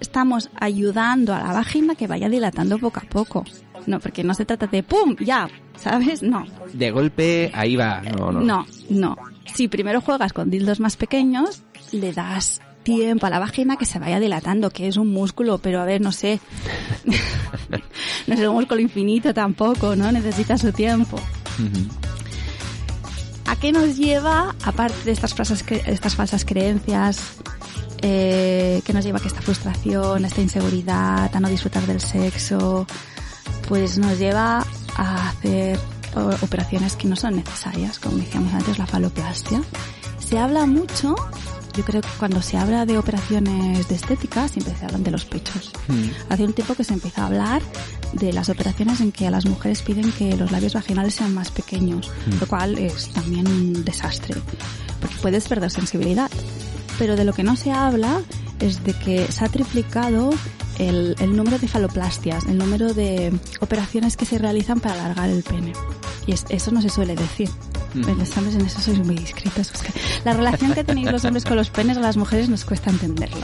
[0.00, 3.44] estamos ayudando a la vagina que vaya dilatando poco a poco.
[3.86, 5.16] No, porque no se trata de ¡pum!
[5.20, 6.22] ya, ¿sabes?
[6.22, 6.46] No.
[6.72, 8.00] De golpe, ahí va.
[8.00, 8.40] No, no.
[8.40, 9.16] No, no.
[9.54, 13.98] Si primero juegas con dildos más pequeños, le das tiempo a la vagina que se
[13.98, 16.40] vaya dilatando, que es un músculo, pero a ver, no sé.
[18.26, 20.10] no es un músculo infinito tampoco, ¿no?
[20.10, 21.18] Necesita su tiempo.
[21.18, 22.03] ¿A
[23.64, 27.18] qué nos lleva, aparte de estas, frasas, cre- estas falsas creencias,
[28.02, 32.86] eh, que nos lleva a esta frustración, esta inseguridad, a no disfrutar del sexo,
[33.66, 34.66] pues nos lleva
[34.98, 35.78] a hacer
[36.42, 39.62] operaciones que no son necesarias, como decíamos antes, la faloplastia.
[40.18, 41.14] Se habla mucho,
[41.76, 45.24] yo creo que cuando se habla de operaciones de estética, siempre se hablan de los
[45.24, 45.72] pechos.
[45.88, 46.32] Mm.
[46.32, 47.62] Hace un tiempo que se empezó a hablar
[48.12, 51.50] de las operaciones en que a las mujeres piden que los labios vaginales sean más
[51.50, 52.10] pequeños,
[52.40, 54.34] lo cual es también un desastre,
[55.00, 56.30] porque puedes perder sensibilidad.
[56.98, 58.22] Pero de lo que no se habla
[58.60, 60.30] es de que se ha triplicado
[60.78, 65.42] el, el número de faloplastias, el número de operaciones que se realizan para alargar el
[65.42, 65.72] pene.
[66.26, 67.50] Y es- eso no se suele decir.
[67.94, 68.18] Mm.
[68.18, 69.70] Los hombres en eso sois muy discretos.
[70.24, 73.36] La relación que tenéis los hombres con los penes a las mujeres nos cuesta entenderlo.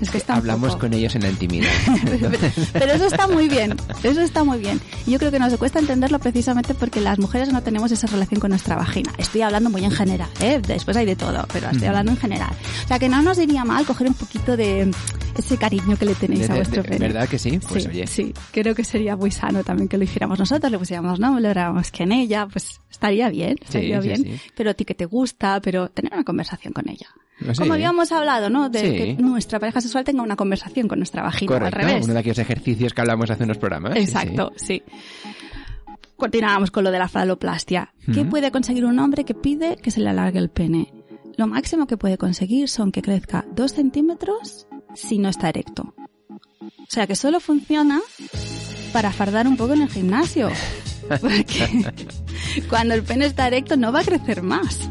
[0.00, 1.68] Es que Hablamos poco- con ellos en la intimidad.
[2.72, 4.80] pero eso está muy bien, eso está muy bien.
[5.06, 8.40] Y yo creo que nos cuesta entenderlo precisamente porque las mujeres no tenemos esa relación
[8.40, 9.12] con nuestra vagina.
[9.18, 10.60] Estoy hablando muy en general, ¿eh?
[10.66, 12.50] Después hay de todo, pero estoy hablando en general.
[12.84, 14.90] O sea, que no nos iría mal coger un poquito de
[15.36, 16.98] ese cariño que le tenéis De- a vuestro pene.
[16.98, 17.58] ¿Verdad que sí?
[17.68, 18.06] Pues sí, oye.
[18.06, 21.48] sí, creo que sería muy sano también que lo hiciéramos nosotros, le pusiéramos nombre, le
[21.48, 24.22] habláramos que en ella, pues estaría bien, estaría sí, bien.
[24.24, 24.40] sí.
[24.56, 27.06] Pero a ti que te gusta, pero tener una conversación con ella.
[27.52, 27.52] Sé.
[27.60, 28.68] Como habíamos hablado, ¿no?
[28.68, 32.04] De que nuestra pareja sexual tenga una conversación con nuestra vagina, o al Correcto, revés.
[32.04, 33.96] uno de aquellos ejercicios que hablamos hace unos programas.
[33.96, 34.82] Exacto, sí.
[36.16, 37.92] Continuamos con lo de la faloplastia.
[38.12, 40.92] ¿Qué puede conseguir un hombre que pide que se le alargue el pene?
[41.36, 45.94] Lo máximo que puede conseguir son que crezca dos centímetros si no está erecto.
[46.28, 48.00] O sea que solo funciona
[48.92, 50.50] para fardar un poco en el gimnasio.
[51.08, 51.86] Porque
[52.68, 54.90] cuando el pene está erecto no va a crecer más.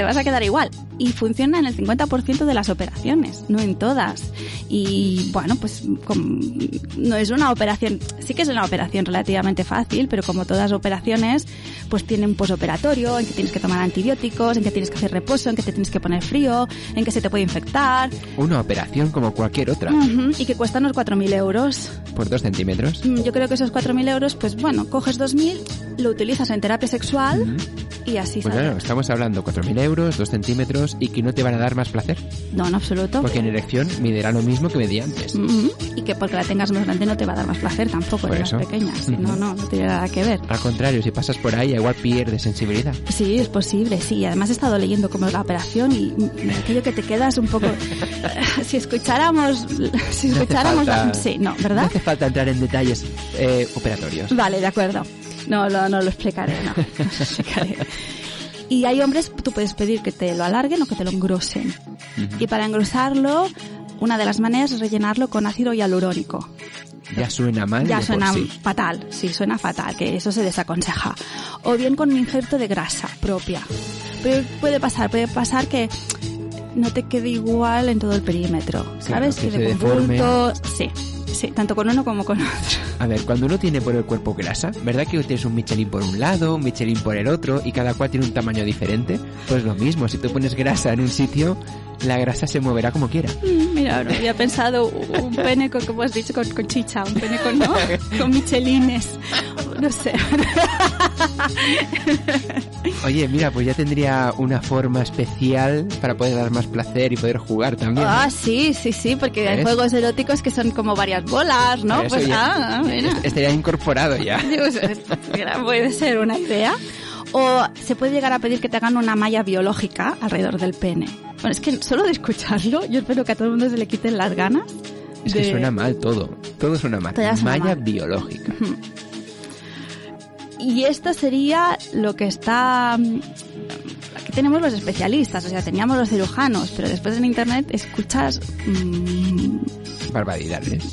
[0.00, 0.70] Te vas a quedar igual.
[0.96, 4.32] Y funciona en el 50% de las operaciones, no en todas.
[4.70, 5.82] Y bueno, pues
[6.96, 11.46] no es una operación, sí que es una operación relativamente fácil, pero como todas operaciones,
[11.90, 15.10] pues tiene un posoperatorio, en que tienes que tomar antibióticos, en que tienes que hacer
[15.12, 18.08] reposo, en que te tienes que poner frío, en que se te puede infectar.
[18.38, 19.92] Una operación como cualquier otra.
[19.92, 21.90] Ujú, y que cuesta unos 4.000 euros.
[22.16, 23.04] Por dos centímetros.
[23.04, 25.58] Mm, Yo creo que esos 4.000 euros, pues bueno, coges 2.000,
[25.98, 27.89] lo utilizas en terapia sexual Ujú.
[28.10, 31.54] Y así Pues claro, estamos hablando 4.000 euros, 2 centímetros y que no te van
[31.54, 32.18] a dar más placer.
[32.52, 33.22] No, en absoluto.
[33.22, 35.34] Porque en erección miderá lo mismo que medía antes.
[35.34, 37.90] Ujú, Y que porque la tengas más grande no te va a dar más placer
[37.90, 38.56] tampoco, Por en eso.
[38.58, 38.98] las pequeñas.
[38.98, 39.22] Sí, Ujú.
[39.22, 40.40] No, no, no tiene nada que ver.
[40.48, 42.94] Al contrario, si pasas por ahí, igual pierdes sensibilidad.
[43.08, 44.24] Sí, es posible, sí.
[44.24, 47.46] Además he estado leyendo cómo es la operación y mm, aquello que te quedas un
[47.46, 47.66] poco...
[48.66, 49.66] si escucháramos...
[50.10, 50.86] Si No escucháramos...
[50.86, 51.84] falta- Sí, no, No ¿verdad?
[51.86, 53.04] hace falta entrar en detalles
[53.38, 54.34] eh, operatorios.
[54.34, 55.02] Vale, de acuerdo.
[55.46, 56.70] No, no, no lo explicaré, no.
[56.98, 57.76] no lo explicaré.
[58.68, 61.74] Y hay hombres, tú puedes pedir que te lo alarguen o que te lo engrosen.
[62.38, 63.48] Y para engrosarlo,
[63.98, 66.48] una de las maneras es rellenarlo con ácido hialurónico.
[67.16, 67.84] Ya suena mal.
[67.88, 68.48] Ya de suena sí.
[68.62, 71.16] fatal, sí, suena fatal, que eso se desaconseja.
[71.64, 73.60] O bien con un injerto de grasa propia.
[74.22, 75.88] Pero puede pasar, puede pasar que
[76.76, 79.36] no te quede igual en todo el perímetro, Claro, ¿sabes?
[79.36, 80.06] que se Quede con deforme.
[80.22, 80.90] bulto, sí,
[81.34, 82.78] sí, tanto con uno como con otro.
[82.98, 86.02] A ver, cuando uno tiene por el cuerpo grasa, ¿verdad que tienes un Michelin por
[86.02, 89.18] un lado, un Michelin por el otro y cada cual tiene un tamaño diferente?
[89.48, 91.56] Pues lo mismo, si tú pones grasa en un sitio,
[92.04, 93.28] la grasa se moverá como quiera.
[93.42, 97.14] Mm, Mira, no había pensado un pene con, como has dicho, con, con chicha, un
[97.14, 97.72] pene con, ¿no?
[98.18, 99.18] con michelines.
[99.80, 100.12] No sé.
[103.04, 107.38] Oye, mira, pues ya tendría una forma especial para poder dar más placer y poder
[107.38, 108.06] jugar también.
[108.06, 108.12] ¿no?
[108.12, 109.64] Ah, sí, sí, sí, porque hay ¿Ves?
[109.64, 112.02] juegos eróticos que son como varias bolas, ¿no?
[112.08, 113.12] Pues, ya- ah, mira.
[113.22, 114.40] Estaría incorporado ya.
[115.64, 116.74] Puede ser una idea.
[117.32, 121.06] O se puede llegar a pedir que te hagan una malla biológica alrededor del pene.
[121.40, 123.86] Bueno, es que solo de escucharlo, yo espero que a todo el mundo se le
[123.86, 124.64] quiten las ganas.
[125.24, 126.30] Es que de- suena mal todo.
[126.58, 127.14] Todo suena mal.
[127.14, 127.84] Todo suena Malla mal.
[127.84, 128.52] biológica.
[130.60, 132.96] Y esto sería lo que está...
[132.98, 133.20] mm,
[134.16, 139.58] Aquí tenemos los especialistas, o sea, teníamos los cirujanos, pero después en internet escuchas mm,
[140.12, 140.84] Barbaridades.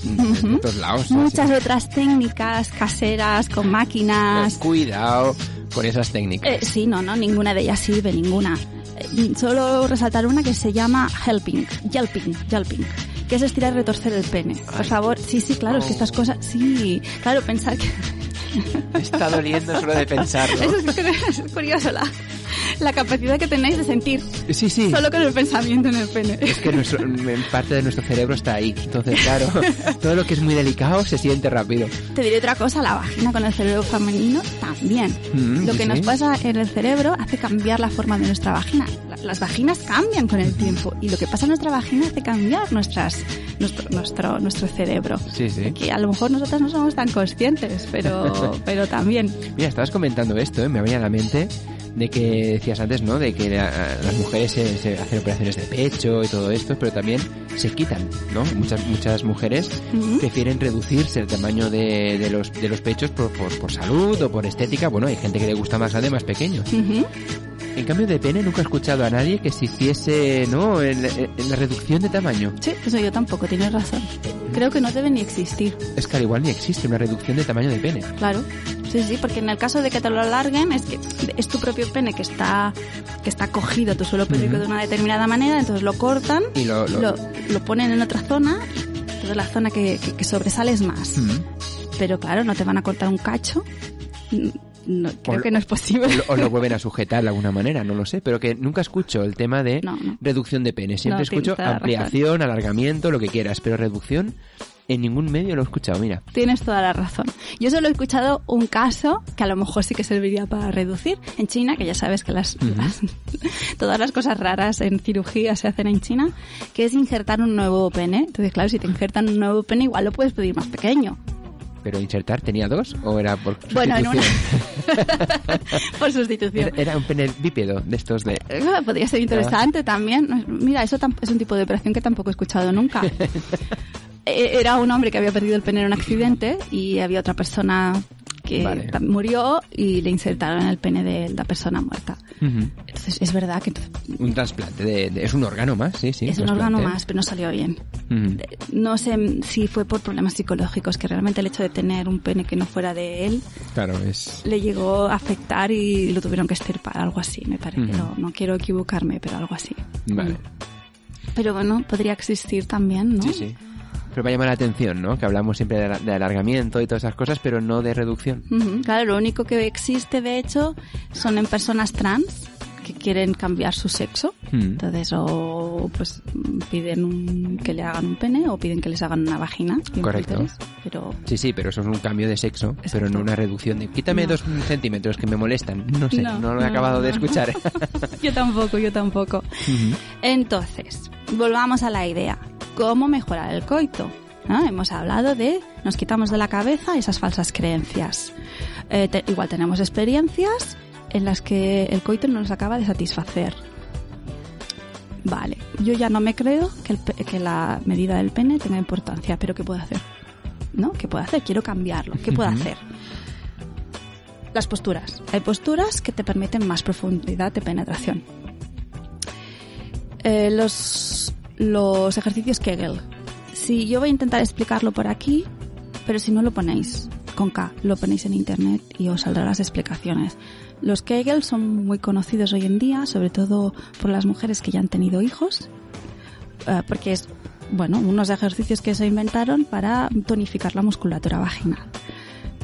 [0.61, 1.11] Todos lados.
[1.11, 1.53] muchas así.
[1.53, 4.55] otras técnicas caseras con máquinas.
[4.57, 5.35] Cuidado
[5.73, 6.49] con esas técnicas.
[6.49, 8.57] Eh, sí, no, no, ninguna de ellas sirve, ninguna.
[8.97, 12.85] Eh, Solo resaltar una que se llama helping, yelping, yelping,
[13.27, 14.55] que es estirar y retorcer el pene.
[14.55, 17.89] Por favor, sí, sí, claro, es que estas cosas, sí, claro, pensar que...
[18.93, 20.55] Me está doliendo solo de pensarlo.
[20.61, 22.03] Es, es curioso, la,
[22.79, 24.91] la capacidad que tenéis de sentir Sí, sí.
[24.91, 26.37] solo con el pensamiento en el pene.
[26.41, 26.99] Es que nuestro,
[27.51, 28.73] parte de nuestro cerebro está ahí.
[28.83, 29.47] Entonces, claro,
[30.01, 31.87] todo lo que es muy delicado se siente rápido.
[32.15, 35.15] Te diré otra cosa, la vagina con el cerebro femenino también.
[35.33, 36.03] Mm, Lo sí, que nos sí.
[36.05, 38.85] pasa en el cerebro hace cambiar la forma de nuestra vagina.
[39.09, 42.21] La- Las vaginas cambian con el tiempo y lo que pasa en nuestra vagina hace
[42.21, 43.17] cambiar nuestras,
[43.59, 45.19] nuestro, nuestro, nuestro cerebro.
[45.33, 45.71] Sí, sí.
[45.71, 48.31] Que a lo mejor nosotras no somos tan conscientes, pero,
[48.65, 49.33] pero también.
[49.55, 50.69] Mira, estabas comentando esto, ¿eh?
[50.69, 51.47] me venía a la mente
[51.97, 53.17] de que decías antes, ¿no?
[53.17, 56.91] De que la- las mujeres se, se hacen operaciones de pecho y todo esto, pero
[56.91, 57.19] también
[57.55, 58.45] se quitan, ¿no?
[58.55, 59.69] Muchas muchas mujeres
[60.19, 64.31] prefieren reducirse el tamaño de, de los de los pechos por, por, por salud o
[64.31, 64.89] por estética.
[64.89, 66.63] Bueno, hay gente que le gusta más grande, más pequeño.
[67.77, 70.81] En cambio de pene nunca he escuchado a nadie que se hiciese, ¿no?
[70.81, 72.51] En, en la reducción de tamaño.
[72.59, 74.01] Sí, eso yo tampoco, tienes razón.
[74.53, 75.77] Creo que no debe ni existir.
[75.95, 78.01] Es que al igual ni existe una reducción de tamaño de pene.
[78.17, 78.43] Claro.
[78.91, 80.99] Sí, sí, porque en el caso de que te lo alarguen es que
[81.37, 82.73] es tu propio pene que está
[83.23, 84.61] que está cogido a tu suelo pélvico Ujú.
[84.61, 86.87] de una determinada manera, entonces lo cortan, Y lo...
[86.87, 87.15] lo- lo,
[87.49, 91.17] lo ponen en otra zona, entonces la zona que, que, que sobresale es más.
[91.17, 91.31] Mm.
[91.99, 93.63] Pero claro, no te van a cortar un cacho.
[94.87, 96.07] No, creo que no es posible.
[96.27, 99.21] O lo, vuelven a sujetar de alguna manera, no lo sé, pero que nunca escucho
[99.23, 100.17] el tema de No, no.
[100.21, 100.97] reducción de pene.
[100.97, 104.33] Siempre escucho ampliación, alargamiento, lo que quieras, pero reducción
[104.89, 106.23] en ningún medio lo he escuchado, mira.
[106.31, 107.25] Tienes toda la razón.
[107.59, 111.17] Yo solo he escuchado un caso que a lo mejor sí que serviría para reducir.
[111.37, 113.01] En China, que ya sabes que las, las-
[113.77, 116.29] todas las cosas raras en cirugía se hacen en China,
[116.73, 118.19] que es injertar un nuevo pene.
[118.27, 121.17] Entonces, claro, si te injertan un nuevo pene, igual lo puedes pedir más pequeño.
[121.83, 124.21] Pero insertar tenía dos o era por Bueno, en una...
[124.21, 125.59] sustitución?
[125.99, 126.67] Por sustitución.
[126.69, 128.33] Era, era un pene bípedo de estos de...
[128.49, 130.45] Eh, Podría ser interesante también.
[130.47, 133.01] Mira, eso es un tipo de operación que tampoco he escuchado nunca.
[134.29, 137.33] Eh, Era un hombre que había perdido el pene en un accidente y había otra
[137.33, 137.93] persona
[138.47, 138.89] que Vale.
[139.01, 142.17] murió y le insertaron el pene de la persona muerta.
[142.41, 142.69] Ujú.
[142.87, 143.73] Entonces, es verdad que
[144.19, 146.29] Un trasplante, de, de- es un órgano más, sí, sí.
[146.29, 147.77] es un órgano más, pero no salió bien.
[148.09, 148.37] Ujú.
[148.71, 152.45] No sé si fue por problemas psicológicos, que realmente el hecho de tener un pene
[152.45, 153.41] que no fuera de él
[153.73, 154.43] Claro, es...
[154.45, 157.81] le llegó a afectar y lo tuvieron que extirpar, algo así, me parece.
[157.91, 157.97] Ujú.
[157.97, 159.75] no, no quiero equivocarme, pero algo así.
[160.07, 160.37] Vale.
[161.35, 163.23] Pero bueno, podría existir también, ¿no?
[163.23, 163.55] Sí, sí.
[164.17, 165.15] Pero me llama la atención, ¿no?
[165.15, 168.41] Que hablamos siempre de, de alargamiento y todas esas cosas, pero no de reducción.
[168.83, 170.75] Claro, lo único que existe, de hecho,
[171.11, 172.49] son en personas trans
[172.83, 174.33] que quieren cambiar su sexo.
[174.51, 174.59] Mm.
[174.61, 176.23] Entonces, o pues
[176.71, 179.77] piden un- que le hagan un pene o piden que les hagan una vagina.
[180.01, 180.47] Correcto.
[180.83, 183.87] Pero Sí, sí, pero eso es un cambio de sexo, pero no una reducción de...
[183.89, 184.29] Quítame No.
[184.29, 185.85] dos centímetros que me molestan.
[185.99, 187.53] No sé, no, No, lo he no, acabado de escuchar.
[188.23, 189.43] yo tampoco, yo tampoco.
[190.23, 192.39] Entonces, volvamos a la idea.
[192.77, 194.09] ¿Cómo mejorar el coito?
[194.47, 194.65] ¿No?
[194.65, 198.31] Hemos hablado de nos quitamos de la cabeza esas falsas creencias.
[198.89, 200.77] Eh, te- igual tenemos experiencias
[201.09, 203.53] en las que el coito no nos acaba de satisfacer.
[205.23, 208.77] Vale, yo ya no me creo que, el pe- que la medida del pene tenga
[208.77, 209.99] importancia, pero ¿qué puedo hacer?
[210.73, 210.91] ¿No?
[210.93, 211.41] ¿Qué puedo hacer?
[211.41, 212.15] Quiero cambiarlo.
[212.23, 212.77] ¿Qué puedo hacer?
[214.53, 215.21] Las posturas.
[215.33, 218.23] Hay posturas que te permiten más profundidad de penetración.
[220.23, 223.01] Eh, los, los ejercicios Kegel.
[223.53, 225.45] Si yo voy a intentar explicarlo por aquí,
[226.05, 229.59] pero si no lo ponéis con K, lo ponéis en internet y os saldrán las
[229.59, 230.37] explicaciones.
[230.81, 234.79] Los Kegel son muy conocidos hoy en día, sobre todo por las mujeres que ya
[234.79, 235.69] han tenido hijos,
[236.67, 237.27] eh, porque es,
[237.71, 241.85] bueno, unos ejercicios que se inventaron para tonificar la musculatura vaginal.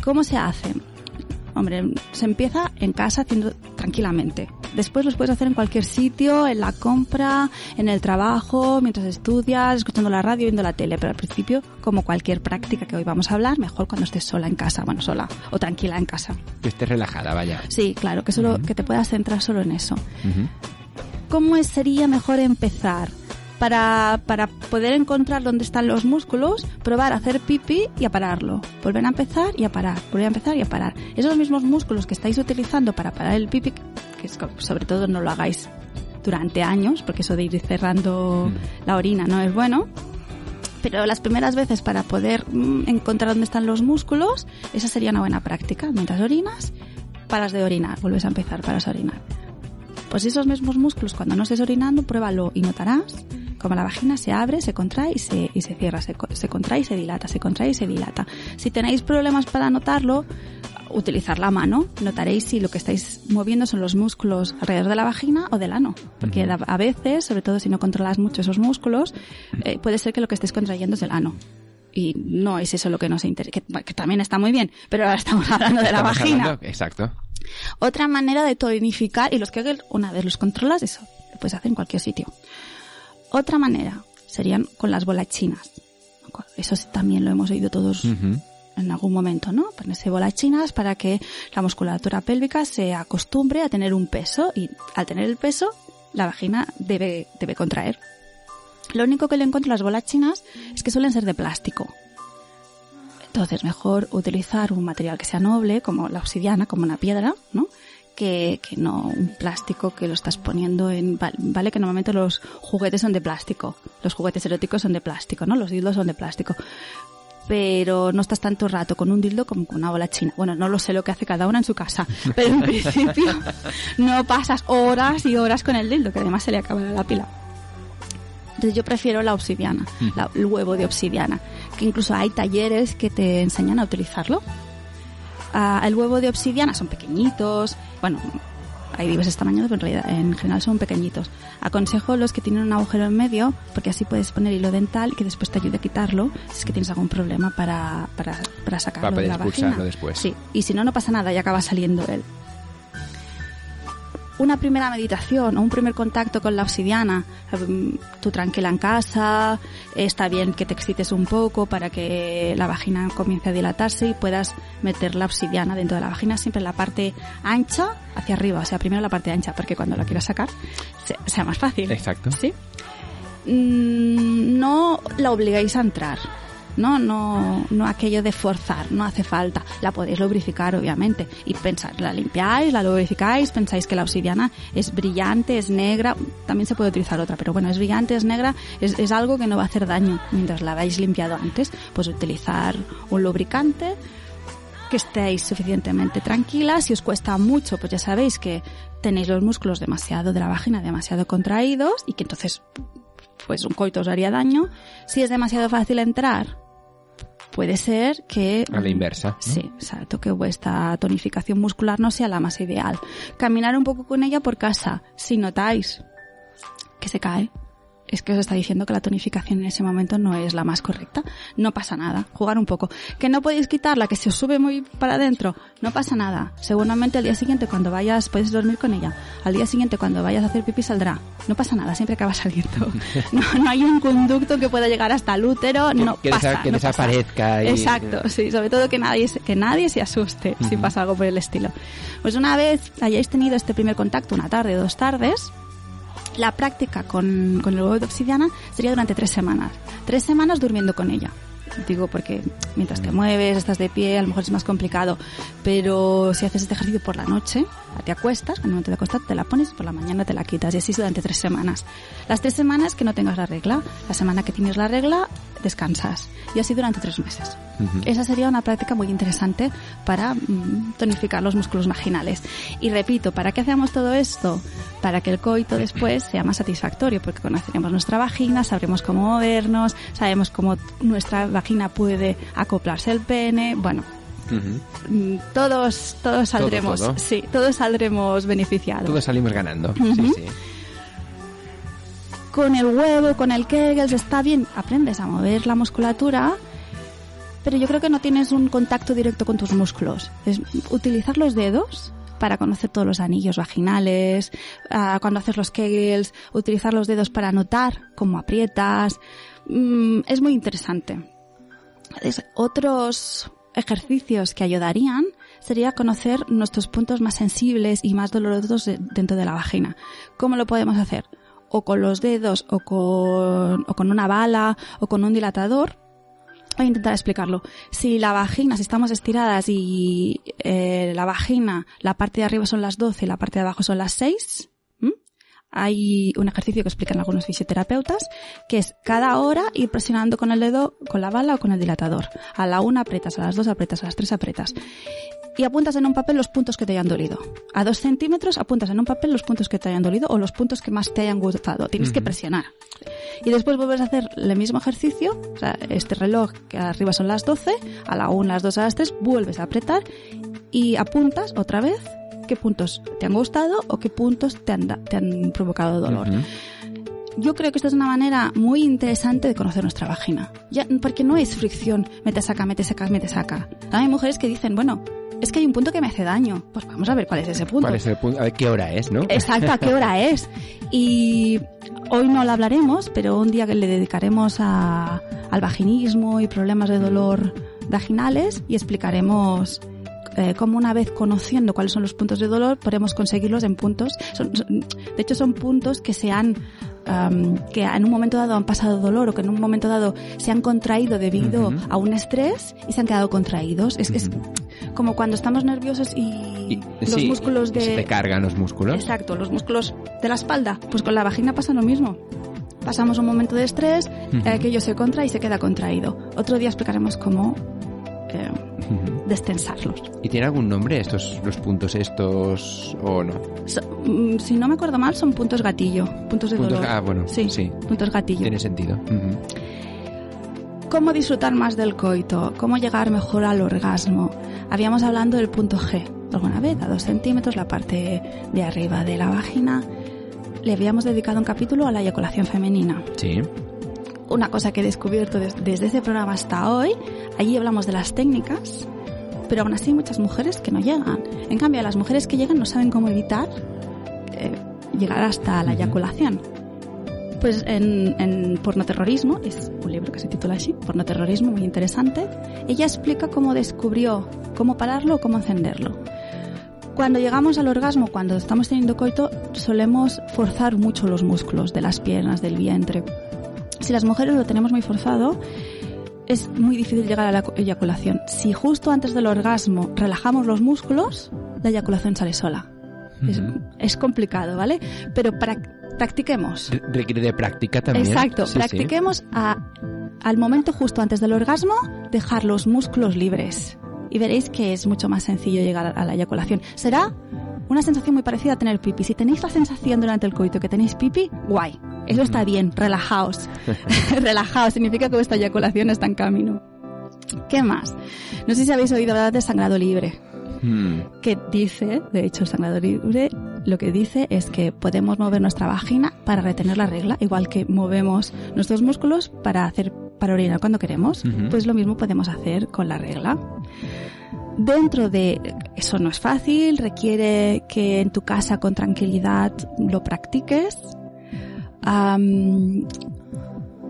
[0.04, 0.82] ¿Cómo se hacen?
[1.56, 4.50] Hombre, se empieza en casa haciendo tranquilamente.
[4.76, 9.78] Después los puedes hacer en cualquier sitio, en la compra, en el trabajo, mientras estudias,
[9.78, 10.98] escuchando la radio, viendo la tele.
[10.98, 14.48] Pero al principio, como cualquier práctica que hoy vamos a hablar, mejor cuando estés sola
[14.48, 16.36] en casa, bueno, sola o tranquila en casa.
[16.62, 17.62] Que estés relajada, vaya.
[17.70, 19.96] Sí, claro, que solo que te puedas centrar solo en eso.
[21.30, 23.10] ¿Cómo sería mejor empezar?
[23.64, 28.60] Para, para poder encontrar dónde están los músculos, probar a hacer pipí y a pararlo.
[28.84, 29.98] Volver a empezar y a parar.
[30.12, 30.94] Volver a empezar y a parar.
[31.16, 35.22] Esos mismos músculos que estáis utilizando para parar el pipí, que es, sobre todo no
[35.22, 35.70] lo hagáis
[36.26, 38.52] durante años, porque eso de ir cerrando
[38.86, 39.88] la orina no es bueno.
[40.82, 45.22] Pero las primeras veces para poder mm, encontrar dónde están los músculos, esa sería una
[45.22, 45.90] buena práctica.
[45.90, 46.74] Mientras orinas,
[47.30, 49.22] paras de orinar, vuelves a empezar, paras a orinar.
[50.10, 53.26] Pues esos mismos músculos, cuando no estés orinando, pruébalo y notarás
[53.64, 56.82] como la vagina se abre, se contrae y se, y se cierra, se, se contrae
[56.82, 58.28] y se dilata, se contrae y se dilata.
[58.58, 60.26] Si tenéis problemas para notarlo,
[60.92, 65.04] utilizar la mano, notaréis si lo que estáis moviendo son los músculos alrededor de la
[65.06, 65.96] vagina o del ano.
[66.20, 69.16] Porque a a veces, sobre todo si no controlas mucho esos músculos,
[69.64, 71.36] eh, puede ser que lo que estés contrayendo es el ano.
[71.96, 75.04] Y no es eso lo que nos interesa, que, que también está muy bien, pero
[75.06, 76.44] ahora estamos hablando de la Estamos vagina.
[76.44, 77.12] hablando- Exacto.
[77.80, 81.02] Otra manera de tonificar, y los que una vez los controlas, eso
[81.34, 82.26] lo puedes hacer en cualquier sitio.
[83.36, 85.72] Otra manera serían con las bolas chinas.
[86.56, 88.40] Eso también lo hemos oído todos Ujú.
[88.78, 89.72] en algún momento, ¿no?
[89.76, 91.20] Ponerse bolas chinas para que
[91.56, 95.72] la musculatura pélvica se acostumbre a tener un peso y al tener el peso,
[96.14, 98.00] la vagina debe, debe contraer.
[98.94, 100.44] Lo único que le encuentro a las bolas chinas
[100.76, 101.92] es que suelen ser de plástico.
[103.26, 107.68] Entonces, mejor utilizar un material que sea noble, como la obsidiana, como una piedra, ¿no?
[108.16, 111.18] Que, que no un plástico que lo estás poniendo en...
[111.18, 113.76] val- Vale que normalmente los juguetes son de plástico.
[114.04, 115.56] Los juguetes eróticos son de plástico, ¿no?
[115.56, 116.56] Los dildos son de plástico.
[117.48, 120.32] Pero no estás tanto rato con un dildo como con una bola china.
[120.38, 122.06] Bueno, no lo sé lo que hace cada una en su casa.
[122.36, 123.34] Pero en principio
[123.98, 127.28] no pasas horas y horas con el dildo, que además se le acaba la pila.
[128.56, 129.86] Entonces yo prefiero la obsidiana,
[130.16, 131.40] la- el huevo de obsidiana,
[131.78, 134.42] que incluso hay talleres que te enseñan a utilizarlo.
[135.54, 138.20] Ah, el huevo de obsidiana son pequeñitos, bueno,
[138.98, 141.30] hay diversos tamaños, pero en realidad en general son pequeñitos.
[141.62, 145.16] Aconsejo los que tienen un agujero en medio, porque así puedes poner hilo dental y
[145.16, 148.80] que después te ayude a quitarlo si es que tienes algún problema para, para, para
[148.80, 149.78] sacarlo Para poder de la vagina.
[149.84, 150.20] después.
[150.20, 152.24] Sí, y si no, no pasa nada y acaba saliendo él
[154.40, 159.60] una primera meditación o un primer contacto con la obsidiana, mm, tú tranquila en casa,
[159.96, 164.14] está bien que te excites un poco para que la vagina comience a dilatarse y
[164.16, 167.14] puedas meter la obsidiana dentro de la vagina, siempre en la parte
[167.44, 170.50] ancha hacia arriba, o sea, primero la parte ancha, porque cuando la quieras sacar
[171.06, 171.92] se- sea más fácil.
[171.92, 172.32] Exacto.
[172.32, 172.52] ¿Sí?
[173.46, 176.18] Mm, no la obligáis a entrar.
[176.78, 179.64] No, no, no aquello de forzar, no hace falta.
[179.82, 181.28] La podéis lubrificar, obviamente.
[181.46, 186.16] Y pensar, la limpiáis, la lubrificáis, pensáis que la obsidiana es brillante, es negra.
[186.46, 189.48] También se puede utilizar otra, pero bueno, es brillante, es negra, es, es algo que
[189.48, 191.72] no va a hacer daño mientras la habéis limpiado antes.
[191.94, 192.76] Pues utilizar
[193.10, 193.96] un lubricante,
[194.94, 196.86] que estéis suficientemente tranquilas.
[196.86, 198.62] Si os cuesta mucho, pues ya sabéis que
[199.02, 202.62] tenéis los músculos demasiado de la vagina demasiado contraídos y que entonces
[203.48, 204.70] pues un coito os haría daño.
[205.08, 206.58] Si es demasiado fácil entrar,
[207.54, 208.66] puede ser que...
[208.72, 209.30] A la inversa.
[209.30, 209.38] ¿no?
[209.40, 212.98] Sí, exacto, que vuestra tonificación muscular no sea la más ideal.
[213.38, 215.04] Caminar un poco con ella por casa.
[215.16, 216.04] Si notáis
[217.00, 217.52] que se cae,
[218.16, 220.82] es que os está diciendo que la tonificación en ese momento no es la más
[220.82, 221.24] correcta.
[221.58, 222.26] No pasa nada.
[222.34, 222.90] Jugar un poco.
[223.20, 225.56] Que no podéis quitarla, que se os sube muy para adentro.
[225.82, 226.52] No pasa nada.
[226.62, 229.14] Seguramente al día siguiente cuando vayas, puedes dormir con ella.
[229.44, 231.20] Al día siguiente cuando vayas a hacer pipí saldrá.
[231.48, 232.92] No pasa nada, siempre acaba saliendo.
[233.32, 235.94] No, no hay un conducto que pueda llegar hasta el útero.
[235.94, 236.62] No que pasa.
[236.62, 236.88] que no pasa.
[237.08, 238.52] desaparezca y- Exacto, sí.
[238.52, 241.72] Sobre todo que nadie, se- que nadie se asuste si pasa algo por el estilo.
[242.22, 245.52] Pues una vez hayáis tenido este primer contacto, una tarde, dos tardes,
[246.38, 249.72] la práctica con, con el huevo de obsidiana sería durante tres semanas.
[250.06, 251.32] Tres semanas durmiendo con ella.
[251.88, 252.42] Digo porque
[252.76, 255.18] mientras te mueves, estás de pie, a lo mejor es más complicado.
[255.64, 257.66] Pero si haces este ejercicio por la noche,
[258.06, 260.44] te acuestas, al momento de acostar te la pones y por la mañana te la
[260.44, 260.74] quitas.
[260.76, 261.86] Y así durante tres semanas.
[262.30, 263.82] Las tres semanas que no tengas la regla.
[264.08, 265.28] La semana que tienes la regla,
[265.64, 266.28] descansas.
[266.54, 267.58] Y así durante tres meses.
[268.06, 269.72] Esa sería una práctica muy interesante
[270.06, 272.44] para mm, tonificar los músculos vaginales.
[272.80, 274.62] Y repito, ¿para qué hacemos todo esto?
[275.02, 279.96] Para que el coito después sea más satisfactorio, porque conoceremos nuestra vagina, sabremos cómo movernos,
[280.14, 284.04] sabemos cómo nuestra vagina puede acoplarse al pene, bueno,
[284.48, 285.14] Ujú.
[285.14, 287.16] mm, todos, todos saldremos, todo.
[287.18, 289.06] sí, todos saldremos beneficiados.
[289.06, 289.94] Todos salimos ganando.
[289.96, 290.34] Sí, Ujú.
[290.36, 290.44] sí.
[292.54, 296.54] Con el huevo, con el Kegels, está bien, aprendes a mover la musculatura,
[297.64, 300.30] pero yo creo que no tienes un contacto directo con tus músculos.
[300.46, 304.52] Es utilizar los dedos para conocer todos los anillos vaginales,
[304.90, 309.20] ah, cuando haces los Kegels, utilizar los dedos para notar cómo aprietas.
[309.66, 311.30] Mm, es muy interesante.
[312.22, 315.24] Es- otros ejercicios que ayudarían
[315.60, 319.96] sería conocer nuestros puntos más sensibles y más dolorosos de- dentro de la vagina.
[320.38, 321.24] ¿Cómo lo podemos hacer?
[321.74, 325.98] O con los dedos o con, o con una bala o con un dilatador.
[326.78, 327.64] Voy a intentar explicarlo.
[327.92, 332.82] Si la vagina, si estamos estiradas y eh, la vagina, la parte de arriba son
[332.82, 334.70] las 12 y la parte de abajo son las 6,
[335.02, 335.14] ¿m?
[335.72, 338.28] hay un ejercicio que explican algunos fisioterapeutas,
[338.70, 341.80] que es cada hora ir presionando con el dedo, con la bala o con el
[341.80, 342.30] dilatador.
[342.56, 344.76] A la una apretas, a las dos apretas, a las tres apretas.
[345.58, 347.38] Y apuntas en un papel los puntos que te hayan dolido.
[347.74, 350.52] A dos centímetros apuntas en un papel los puntos que te hayan dolido o los
[350.52, 351.88] puntos que más te hayan gustado.
[351.90, 352.66] Tienes que presionar.
[353.46, 357.28] Y después vuelves a hacer el mismo ejercicio, o sea, este reloj que arriba son
[357.28, 357.72] las 12,
[358.08, 360.02] a la 1, las 2, a las 3, vuelves a apretar
[360.72, 362.00] y apuntas otra vez
[362.48, 366.28] qué puntos te han gustado o qué puntos te han, da- te han provocado dolor.
[367.38, 370.52] Yo creo que esta es una manera muy interesante de conocer nuestra vagina.
[370.70, 373.68] Ya, porque no es fricción, mete, saca, mete, saca, mete, saca.
[373.92, 375.04] Hay mujeres que dicen, bueno,
[375.44, 376.64] es que hay un punto que me hace daño.
[376.74, 377.82] Pues vamos a ver cuál es ese punto.
[377.88, 378.40] ¿Cuál es el punto?
[378.40, 379.22] A ver qué hora es, ¿no?
[379.30, 380.50] Exacto, a qué hora es.
[380.92, 381.60] Y
[382.10, 385.22] hoy no lo hablaremos, pero un día que le dedicaremos a-
[385.52, 387.54] al vaginismo y problemas de dolor
[387.90, 389.82] vaginales y explicaremos
[390.36, 394.14] eh, cómo una vez conociendo cuáles son los puntos de dolor podemos conseguirlos en puntos.
[394.34, 396.56] son- son- de hecho, son puntos que se han
[397.06, 400.14] am, que en un momento dado han pasado dolor o que en un momento dado
[400.38, 403.98] se han contraído debido a un estrés y se han quedado contraídos.
[404.00, 404.30] Es, es
[404.96, 406.22] como cuando estamos nerviosos y,
[406.70, 408.96] Y- los sí, músculos de Se te cargan los músculos.
[408.96, 410.80] Exacto, los músculos de la espalda.
[410.92, 412.18] Pues con la vagina pasa lo mismo.
[412.86, 414.38] Pasamos un momento de estrés, Ujú.
[414.46, 416.18] eh, aquello se contrae y se queda contraído.
[416.36, 417.56] Otro día explicaremos cómo
[418.38, 419.24] Ujú.
[419.28, 420.02] destensarlos.
[420.22, 423.34] ¿Y tiene algún nombre estos, los puntos estos o no?
[423.66, 426.92] So- mm, si no me acuerdo mal, son puntos gatillo, puntos de Puntos- dolor.
[426.92, 427.72] ah, bueno, sí, sí.
[427.88, 428.42] puntos gatillo.
[428.42, 428.96] Tiene sentido.
[428.96, 429.38] Ujú.
[430.90, 432.54] ¿Cómo disfrutar más del coito?
[432.58, 434.30] ¿Cómo llegar mejor al orgasmo?
[434.70, 438.22] Habíamos hablando del punto G alguna vez, a dos centímetros, la parte
[438.52, 439.84] de arriba de la vagina.
[440.64, 443.02] Le habíamos dedicado un capítulo a la eyaculación femenina.
[443.18, 443.42] Sí.
[444.30, 446.96] una cosa que he descubierto des- desde ese programa hasta hoy.
[447.38, 448.88] Allí hablamos de las técnicas,
[449.50, 451.24] pero aún así hay muchas mujeres que no llegan.
[451.50, 453.50] En cambio, las mujeres que llegan no saben cómo evitar
[454.34, 454.52] eh,
[454.98, 456.42] llegar hasta la eyaculación.
[457.42, 462.28] Pues en, en Pornoterrorismo, es un libro que se titula así, Pornoterrorismo, muy interesante,
[462.68, 465.98] ella explica cómo descubrió cómo pararlo o cómo encenderlo.
[466.96, 472.00] Cuando llegamos al orgasmo, cuando estamos teniendo coito, solemos forzar mucho los músculos de las
[472.00, 473.04] piernas, del vientre.
[473.80, 475.40] Si las mujeres lo tenemos muy forzado,
[476.28, 478.20] es muy difícil llegar a la eyaculación.
[478.28, 482.70] Si justo antes del orgasmo relajamos los músculos, la eyaculación sale sola.
[483.28, 483.60] Es, Ujú.
[483.80, 484.80] es complicado, ¿vale?
[485.14, 486.70] Pero prac- practiquemos.
[486.72, 488.08] Re- Requiere de práctica también.
[488.08, 488.58] Exacto, Sí, sí.
[488.60, 489.58] practiquemos a-
[490.22, 491.74] al momento justo antes del orgasmo,
[492.12, 493.78] dejar los músculos libres.
[494.10, 496.62] Y veréis que es mucho más sencillo llegar a la eyaculación.
[496.76, 497.14] Será
[497.70, 499.04] una sensación muy parecida a tener pipi.
[499.04, 501.80] Si tenéis la sensación durante el coito que tenéis pipi, guay.
[502.08, 503.50] Eso está bien, relajaos.
[504.22, 506.62] relajaos, significa que vuestra eyaculación está en camino.
[507.50, 507.96] ¿Qué más?
[508.48, 510.20] No sé si habéis oído hablar de sangrado libre
[510.64, 511.20] Mm.
[511.22, 513.30] que dice, de hecho el sangrado libre,
[513.66, 517.66] lo que dice es que podemos mover nuestra vagina para retener la regla, igual que
[517.66, 522.88] movemos nuestros músculos para hacer para orinar cuando queremos, pues lo mismo podemos hacer con
[522.88, 523.38] la regla.
[524.58, 525.42] Dentro de
[525.76, 530.78] eso no es fácil, requiere que en tu casa con tranquilidad lo practiques.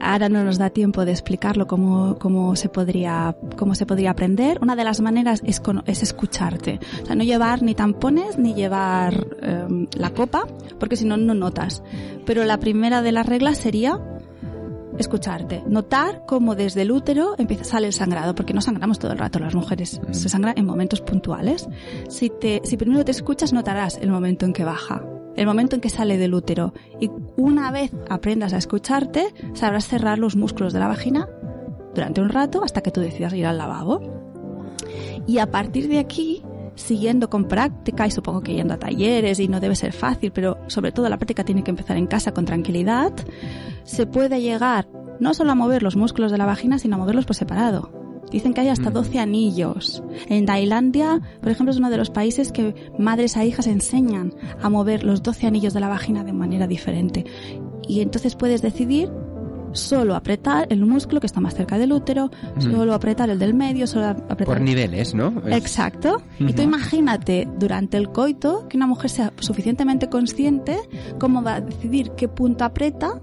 [0.06, 4.60] Ahora no nos da tiempo de explicarlo cómo, cómo se podría cómo se podría aprender.
[4.62, 6.80] Una de las maneras es, cono- es escucharte.
[7.04, 10.46] O sea, no llevar ni tampones ni llevar em, la copa,
[10.80, 11.84] porque si no, no notas.
[12.26, 13.98] Pero la primera de las reglas sería
[14.98, 19.18] escucharte, notar cómo desde el útero empieza sale el sangrado, porque no sangramos todo el
[19.18, 21.68] rato las mujeres, se sangra en momentos puntuales.
[22.10, 25.04] Si te, si primero te escuchas, notarás el momento en que baja,
[25.36, 26.74] el momento en que sale del útero.
[27.00, 31.30] Y una vez aprendas a escucharte, sabrás cerrar los músculos de la vagina
[31.94, 34.02] durante un rato hasta que tú decidas ir al lavabo.
[35.26, 36.44] Y a partir de aquí,
[36.76, 40.58] siguiendo con práctica y supongo que yendo a talleres y no debe ser fácil, pero
[40.68, 43.14] sobre todo la práctica tiene que empezar en casa con tranquilidad,
[43.84, 44.88] se puede llegar
[45.20, 47.92] no solo a mover los músculos de la vagina, sino a moverlos por separado.
[48.32, 50.04] Dicen que hay hasta 12 anillos.
[50.28, 54.70] En Tailandia, por ejemplo, es uno de los países que madres a hijas enseñan a
[54.70, 57.26] mover los 12 anillos de la vagina de manera diferente.
[57.88, 59.12] Y entonces puedes decidir
[59.74, 63.88] solo apretar el músculo que está más cerca del útero, solo apretar el del medio,
[63.88, 65.34] solo apretar Por niveles, ¿no?
[65.48, 66.22] Es- Exacto.
[66.40, 70.78] Y tú imagínate durante el coito que una mujer sea suficientemente consciente
[71.20, 73.20] cómo va a decidir qué punto aprieta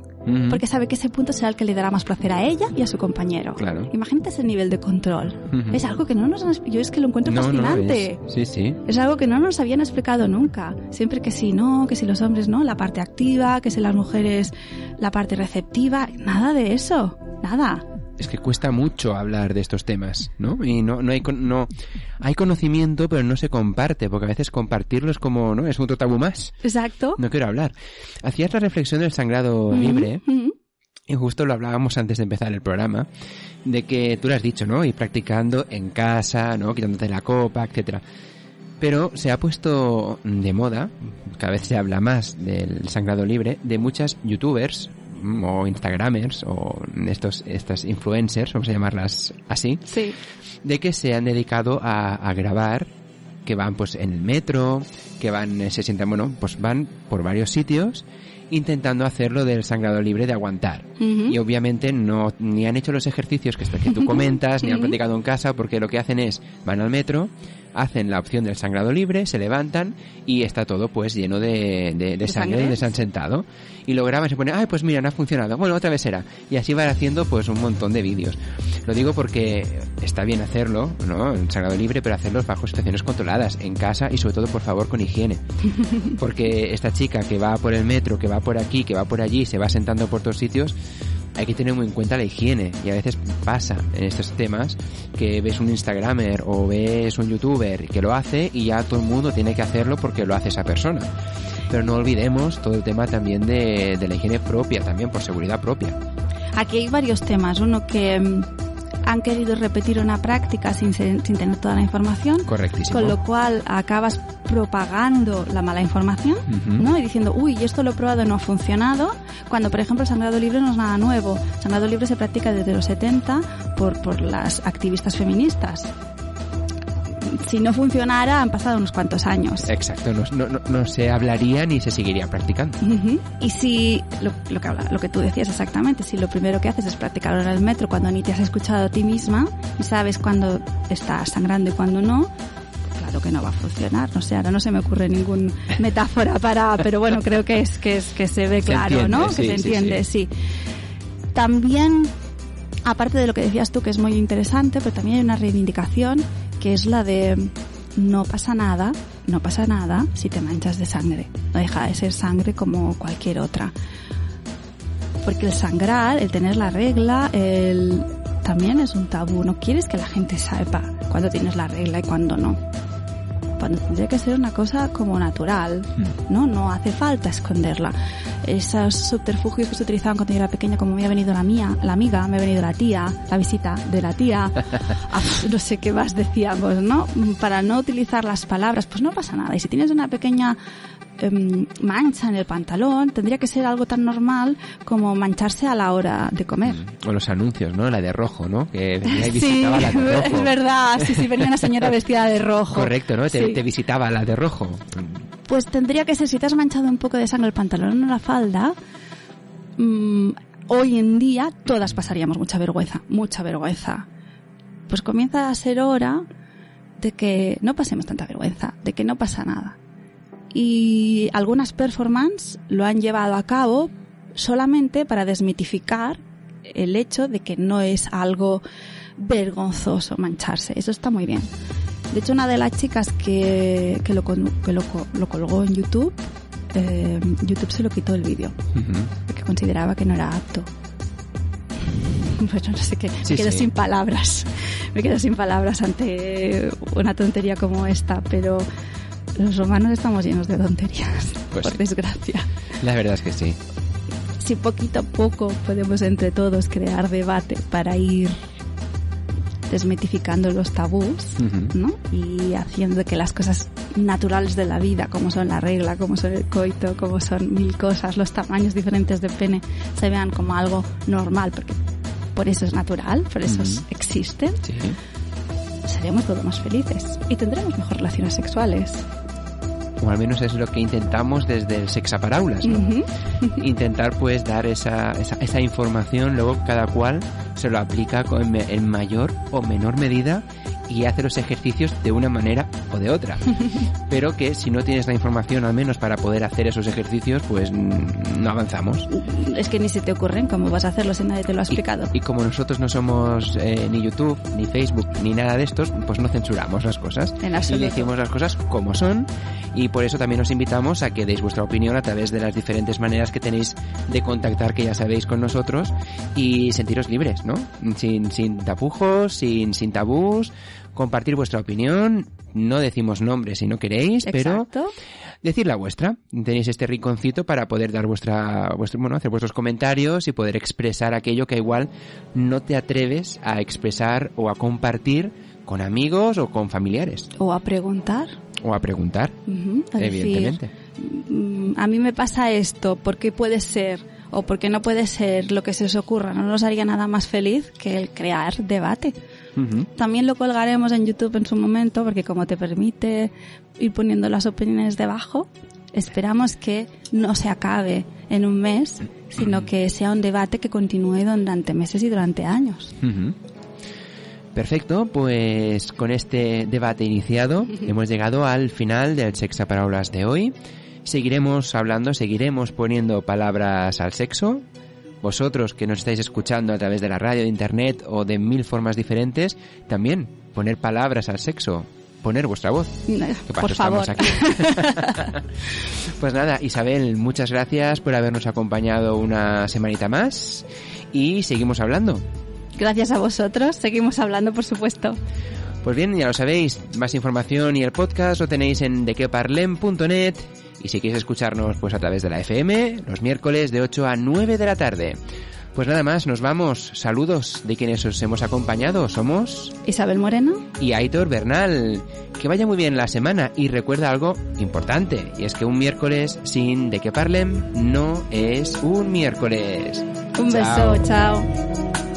[0.48, 2.82] Porque sabe que ese punto será el que le dará más placer a ella y
[2.82, 3.54] a su compañero.
[3.54, 3.88] Claro.
[3.92, 5.34] Imagínate ese nivel de control.
[5.72, 8.18] Es algo que no nos han Yo es que lo encuentro No, no, fascinante.
[8.28, 8.74] sí, sí.
[8.86, 10.74] Es algo que no nos habían explicado nunca.
[10.90, 13.94] Siempre que sí, no, que si los hombres no, la parte activa, que si las
[13.94, 14.52] mujeres
[14.98, 16.08] la parte receptiva.
[16.18, 17.18] Nada de eso.
[17.42, 17.84] Nada.
[18.20, 20.62] Es que cuesta mucho hablar de estos temas, ¿no?
[20.62, 21.66] Y no, no hay no
[22.20, 25.66] hay conocimiento, pero no se comparte, porque a veces compartirlo es como, ¿no?
[25.66, 26.52] Es otro tabú más.
[26.62, 27.14] Exacto.
[27.16, 27.72] No quiero hablar.
[28.22, 30.20] Hacías la reflexión del sangrado libre,
[31.06, 33.06] y justo lo hablábamos antes de empezar el programa,
[33.64, 34.84] de que tú lo has dicho, ¿no?
[34.84, 36.74] Ir practicando en casa, ¿no?
[36.74, 38.02] Quitándote la copa, etcétera.
[38.80, 40.90] Pero se ha puesto de moda,
[41.38, 44.90] cada vez se habla más del sangrado libre, de muchas youtubers
[45.44, 50.12] o instagramers o estos, estas influencers, vamos a llamarlas así, Sí.
[50.64, 52.86] de que se han dedicado a, a grabar
[53.44, 54.82] que van pues en el metro,
[55.20, 58.04] que van, eh, se sientan, bueno, pues van por varios sitios
[58.52, 60.84] intentando hacerlo del sangrado libre de aguantar.
[60.98, 65.14] Y obviamente no, ni han hecho los ejercicios que, que tú comentas, ni han practicado
[65.14, 67.28] en casa, porque lo que hacen es, van al metro,
[67.74, 69.94] hacen la opción del sangrado libre, se levantan
[70.26, 72.60] y está todo pues lleno de, de, de sangre sangre?
[72.60, 73.44] donde se han sentado.
[73.86, 75.56] Y lo graban y se pone, ay pues mira, no ha funcionado.
[75.56, 76.24] Bueno, otra vez será.
[76.50, 78.36] Y así van haciendo pues un montón de vídeos.
[78.86, 79.66] Lo digo porque
[80.02, 81.34] está bien hacerlo, ¿no?
[81.34, 84.88] En sangrado libre, pero hacerlo bajo situaciones controladas, en casa y sobre todo por favor
[84.88, 85.38] con higiene.
[86.18, 89.20] Porque esta chica que va por el metro, que va por aquí, que va por
[89.20, 90.74] allí, se va sentando por todos sitios,
[91.36, 92.72] hay que tener muy en cuenta la higiene.
[92.84, 94.76] Y a veces pasa en estos temas
[95.16, 99.06] que ves un Instagramer o ves un youtuber que lo hace y ya todo el
[99.06, 101.00] mundo tiene que hacerlo porque lo hace esa persona.
[101.70, 105.60] Pero no olvidemos todo el tema también de, de la higiene propia, también por seguridad
[105.60, 105.96] propia.
[106.56, 107.60] Aquí hay varios temas.
[107.60, 108.42] Uno que mm,
[109.06, 112.44] han querido repetir una práctica sin, ser- sin tener toda la información.
[112.44, 112.98] Correctísimo.
[113.00, 116.36] Con lo cual acabas propagando la mala información.
[116.66, 116.96] ¿no?
[116.98, 119.10] Y diciendo, uy, esto lo he probado, no ha funcionado.
[119.48, 121.36] Cuando, por ejemplo, el sangrado libre no es nada nuevo.
[121.56, 123.40] El sangrado libre se practica desde los 70
[123.76, 125.84] por, por las activistas feministas.
[127.48, 129.68] Si no funcionara, han pasado unos cuantos años.
[129.68, 132.78] Exacto, no, no, no- no se hablaría ni se seguiría practicando.
[133.40, 136.68] Y si lo, lo que habla- lo que tú decías exactamente, si lo primero que
[136.68, 139.46] haces es practicarlo en el metro cuando ni te has escuchado a ti misma
[139.78, 142.28] y sabes cuándo estás sangrando y cuándo no,
[142.98, 144.10] claro que no va a funcionar.
[144.14, 147.78] No sé, ahora no se me ocurre ninguna metáfora para, pero bueno, creo que es
[147.78, 149.28] que es que se ve Se claro, entiende, ¿no?
[149.30, 150.28] sí, que se sí, entiende, sí.
[151.34, 152.02] También
[152.84, 156.22] aparte de lo que decías tú que es muy interesante, pero también hay una reivindicación
[156.60, 157.50] que es la de
[157.96, 158.92] no pasa nada,
[159.26, 161.28] no pasa nada si te manchas de sangre.
[161.52, 163.72] No deja de ser sangre como cualquier otra.
[165.24, 168.04] Porque el sangrar, el tener la regla, el
[168.44, 169.44] también es un tabú.
[169.44, 172.56] No quieres que la gente sepa cuándo tienes la regla y cuándo no.
[173.58, 175.82] Cuando tendría que ser una cosa como natural,
[176.30, 176.46] ¿no?
[176.46, 177.92] No hace falta esconderla.
[178.46, 181.76] Esos subterfugios que se utilizaban cuando yo era pequeña, como me ha venido la mía,
[181.82, 184.50] la amiga, me ha venido la tía, la visita de la tía,
[185.12, 185.20] ah,
[185.50, 187.06] no sé qué más decíamos, ¿no?
[187.40, 189.54] Para no utilizar las palabras, pues no pasa nada.
[189.54, 190.56] Y si tienes una pequeña
[191.18, 195.92] em, mancha en el pantalón, tendría que ser algo tan normal como mancharse a la
[195.92, 196.74] hora de comer.
[197.06, 197.90] O los anuncios, ¿no?
[197.90, 198.70] La de rojo, ¿no?
[198.70, 200.36] Que venía y Sí, visitaba la de rojo.
[200.36, 202.74] es verdad, sí, sí, venía una señora vestida de rojo.
[202.74, 203.28] Correcto, ¿no?
[203.28, 203.52] Te, Sí.
[203.52, 204.70] te visitaba la de rojo.
[205.50, 208.06] Pues tendría que ser, si te has manchado un poco de sangre el pantalón o
[208.06, 208.72] la falda,
[209.78, 210.30] mm,
[210.68, 214.06] hoy en día todas pasaríamos mucha vergüenza, mucha vergüenza.
[214.88, 216.22] Pues comienza a ser hora
[217.00, 219.76] de que no pasemos tanta vergüenza, de que no pasa nada.
[220.54, 223.90] Y algunas performances lo han llevado a cabo
[224.34, 226.20] solamente para desmitificar
[226.62, 228.62] el hecho de que no es algo
[229.16, 230.74] vergonzoso mancharse.
[230.76, 231.42] Eso está muy bien.
[232.12, 234.82] De hecho, una de las chicas que, que, lo, que lo,
[235.14, 236.12] lo colgó en YouTube,
[236.74, 238.50] eh, YouTube se lo quitó el vídeo,
[239.26, 240.62] porque consideraba que no era apto.
[242.40, 243.58] Bueno, no sé qué, Sí, me quedo sí.
[243.58, 244.46] sin palabras.
[244.94, 248.56] Me quedo sin palabras ante una tontería como esta, pero
[249.38, 251.78] los romanos estamos llenos de tonterías, Pues por sí.
[251.78, 252.40] desgracia.
[252.82, 253.54] La verdad es que sí.
[254.38, 258.30] Si poquito a poco podemos entre todos crear debate para ir
[259.70, 261.36] desmitificando los tabús.
[262.12, 266.32] Y haciendo que las cosas naturales de la vida, como son la regla, como son
[266.32, 269.60] el coito, como son mil cosas, los tamaños diferentes de pene,
[269.98, 271.72] se vean como algo normal, porque
[272.34, 274.74] por eso es natural, por eso existen, Sí.
[275.86, 278.92] seremos todos más felices y tendremos mejor relaciones sexuales.
[280.02, 283.04] O al menos es lo que intentamos desde el Sexaparaulas, ¿no?
[283.62, 287.20] Intentar pues dar esa, esa, esa información, luego cada cual
[287.54, 290.42] se lo aplica en, en mayor o menor medida
[290.90, 293.38] y hace los ejercicios de una manera o de otra.
[294.10, 297.70] Pero que si no tienes la información al menos para poder hacer esos ejercicios, pues
[297.70, 299.08] no avanzamos.
[299.56, 301.62] Es que ni se te ocurren cómo vas a hacerlo si nadie te lo ha
[301.62, 302.08] explicado.
[302.12, 305.92] Y, y como nosotros no somos eh, ni YouTube, ni Facebook, ni nada de estos,
[306.06, 307.34] pues no censuramos las cosas.
[307.42, 307.84] En y absoluto.
[307.84, 309.26] decimos las cosas como son.
[309.74, 312.54] Y por eso también os invitamos a que deis vuestra opinión a través de las
[312.54, 313.76] diferentes maneras que tenéis
[314.08, 315.92] de contactar, que ya sabéis, con nosotros.
[316.34, 317.54] Y sentiros libres, ¿no?
[317.96, 320.52] Sin, sin tapujos, sin, sin tabús.
[320.94, 322.26] Compartir vuestra opinión.
[322.52, 324.86] No decimos nombres si no queréis, pero Exacto.
[325.42, 326.16] decir la vuestra.
[326.30, 331.14] Tenéis este rinconcito para poder dar vuestra, vuestro, bueno, hacer vuestros comentarios y poder expresar
[331.14, 331.88] aquello que igual
[332.34, 335.30] no te atreves a expresar o a compartir
[335.64, 338.26] con amigos o con familiares O a preguntar.
[338.64, 339.30] o a preguntar,
[339.92, 340.70] a evidentemente.
[341.28, 344.00] "Mm, a mí me pasa esto, ¿por qué puede ser?
[344.32, 346.34] O por qué no puede ser lo que se os ocurra.
[346.34, 349.12] No nos haría nada más feliz que el crear debate.
[349.96, 353.30] También lo colgaremos en YouTube en su momento, porque como te permite
[353.78, 355.48] ir poniendo las opiniones debajo,
[355.92, 361.24] esperamos que no se acabe en un mes, sino que sea un debate que continúe
[361.24, 362.94] durante meses y durante años.
[364.54, 370.52] Perfecto, pues con este debate iniciado hemos llegado al final del Sexa Paraulas de hoy.
[371.04, 374.60] Seguiremos hablando, seguiremos poniendo palabras al sexo.
[375.22, 378.64] Vosotros que nos estáis escuchando a través de la radio, de internet o de mil
[378.64, 379.56] formas diferentes,
[379.88, 381.84] también poner palabras al sexo,
[382.22, 382.88] poner vuestra voz.
[383.60, 384.08] Por favor.
[384.08, 384.24] aquí.
[386.20, 390.64] pues nada, Isabel, muchas gracias por habernos acompañado una semanita más
[391.12, 392.20] y seguimos hablando.
[392.78, 393.76] Gracias a vosotros.
[393.76, 395.14] Seguimos hablando, por supuesto.
[395.84, 400.34] Pues bien, ya lo sabéis, más información y el podcast lo tenéis en dequeparlem.net
[400.82, 404.16] y si queréis escucharnos pues a través de la FM, los miércoles de 8 a
[404.16, 405.16] 9 de la tarde.
[405.74, 406.90] Pues nada más, nos vamos.
[406.94, 409.08] Saludos de quienes os hemos acompañado.
[409.08, 410.52] Somos Isabel Moreno.
[410.80, 412.02] y Aitor Bernal.
[412.40, 416.40] Que vaya muy bien la semana y recuerda algo importante, y es que un miércoles
[416.42, 420.02] sin de que parlem no es un miércoles.
[420.38, 420.92] Un Chao.
[420.92, 421.04] beso.
[421.04, 422.09] Chao.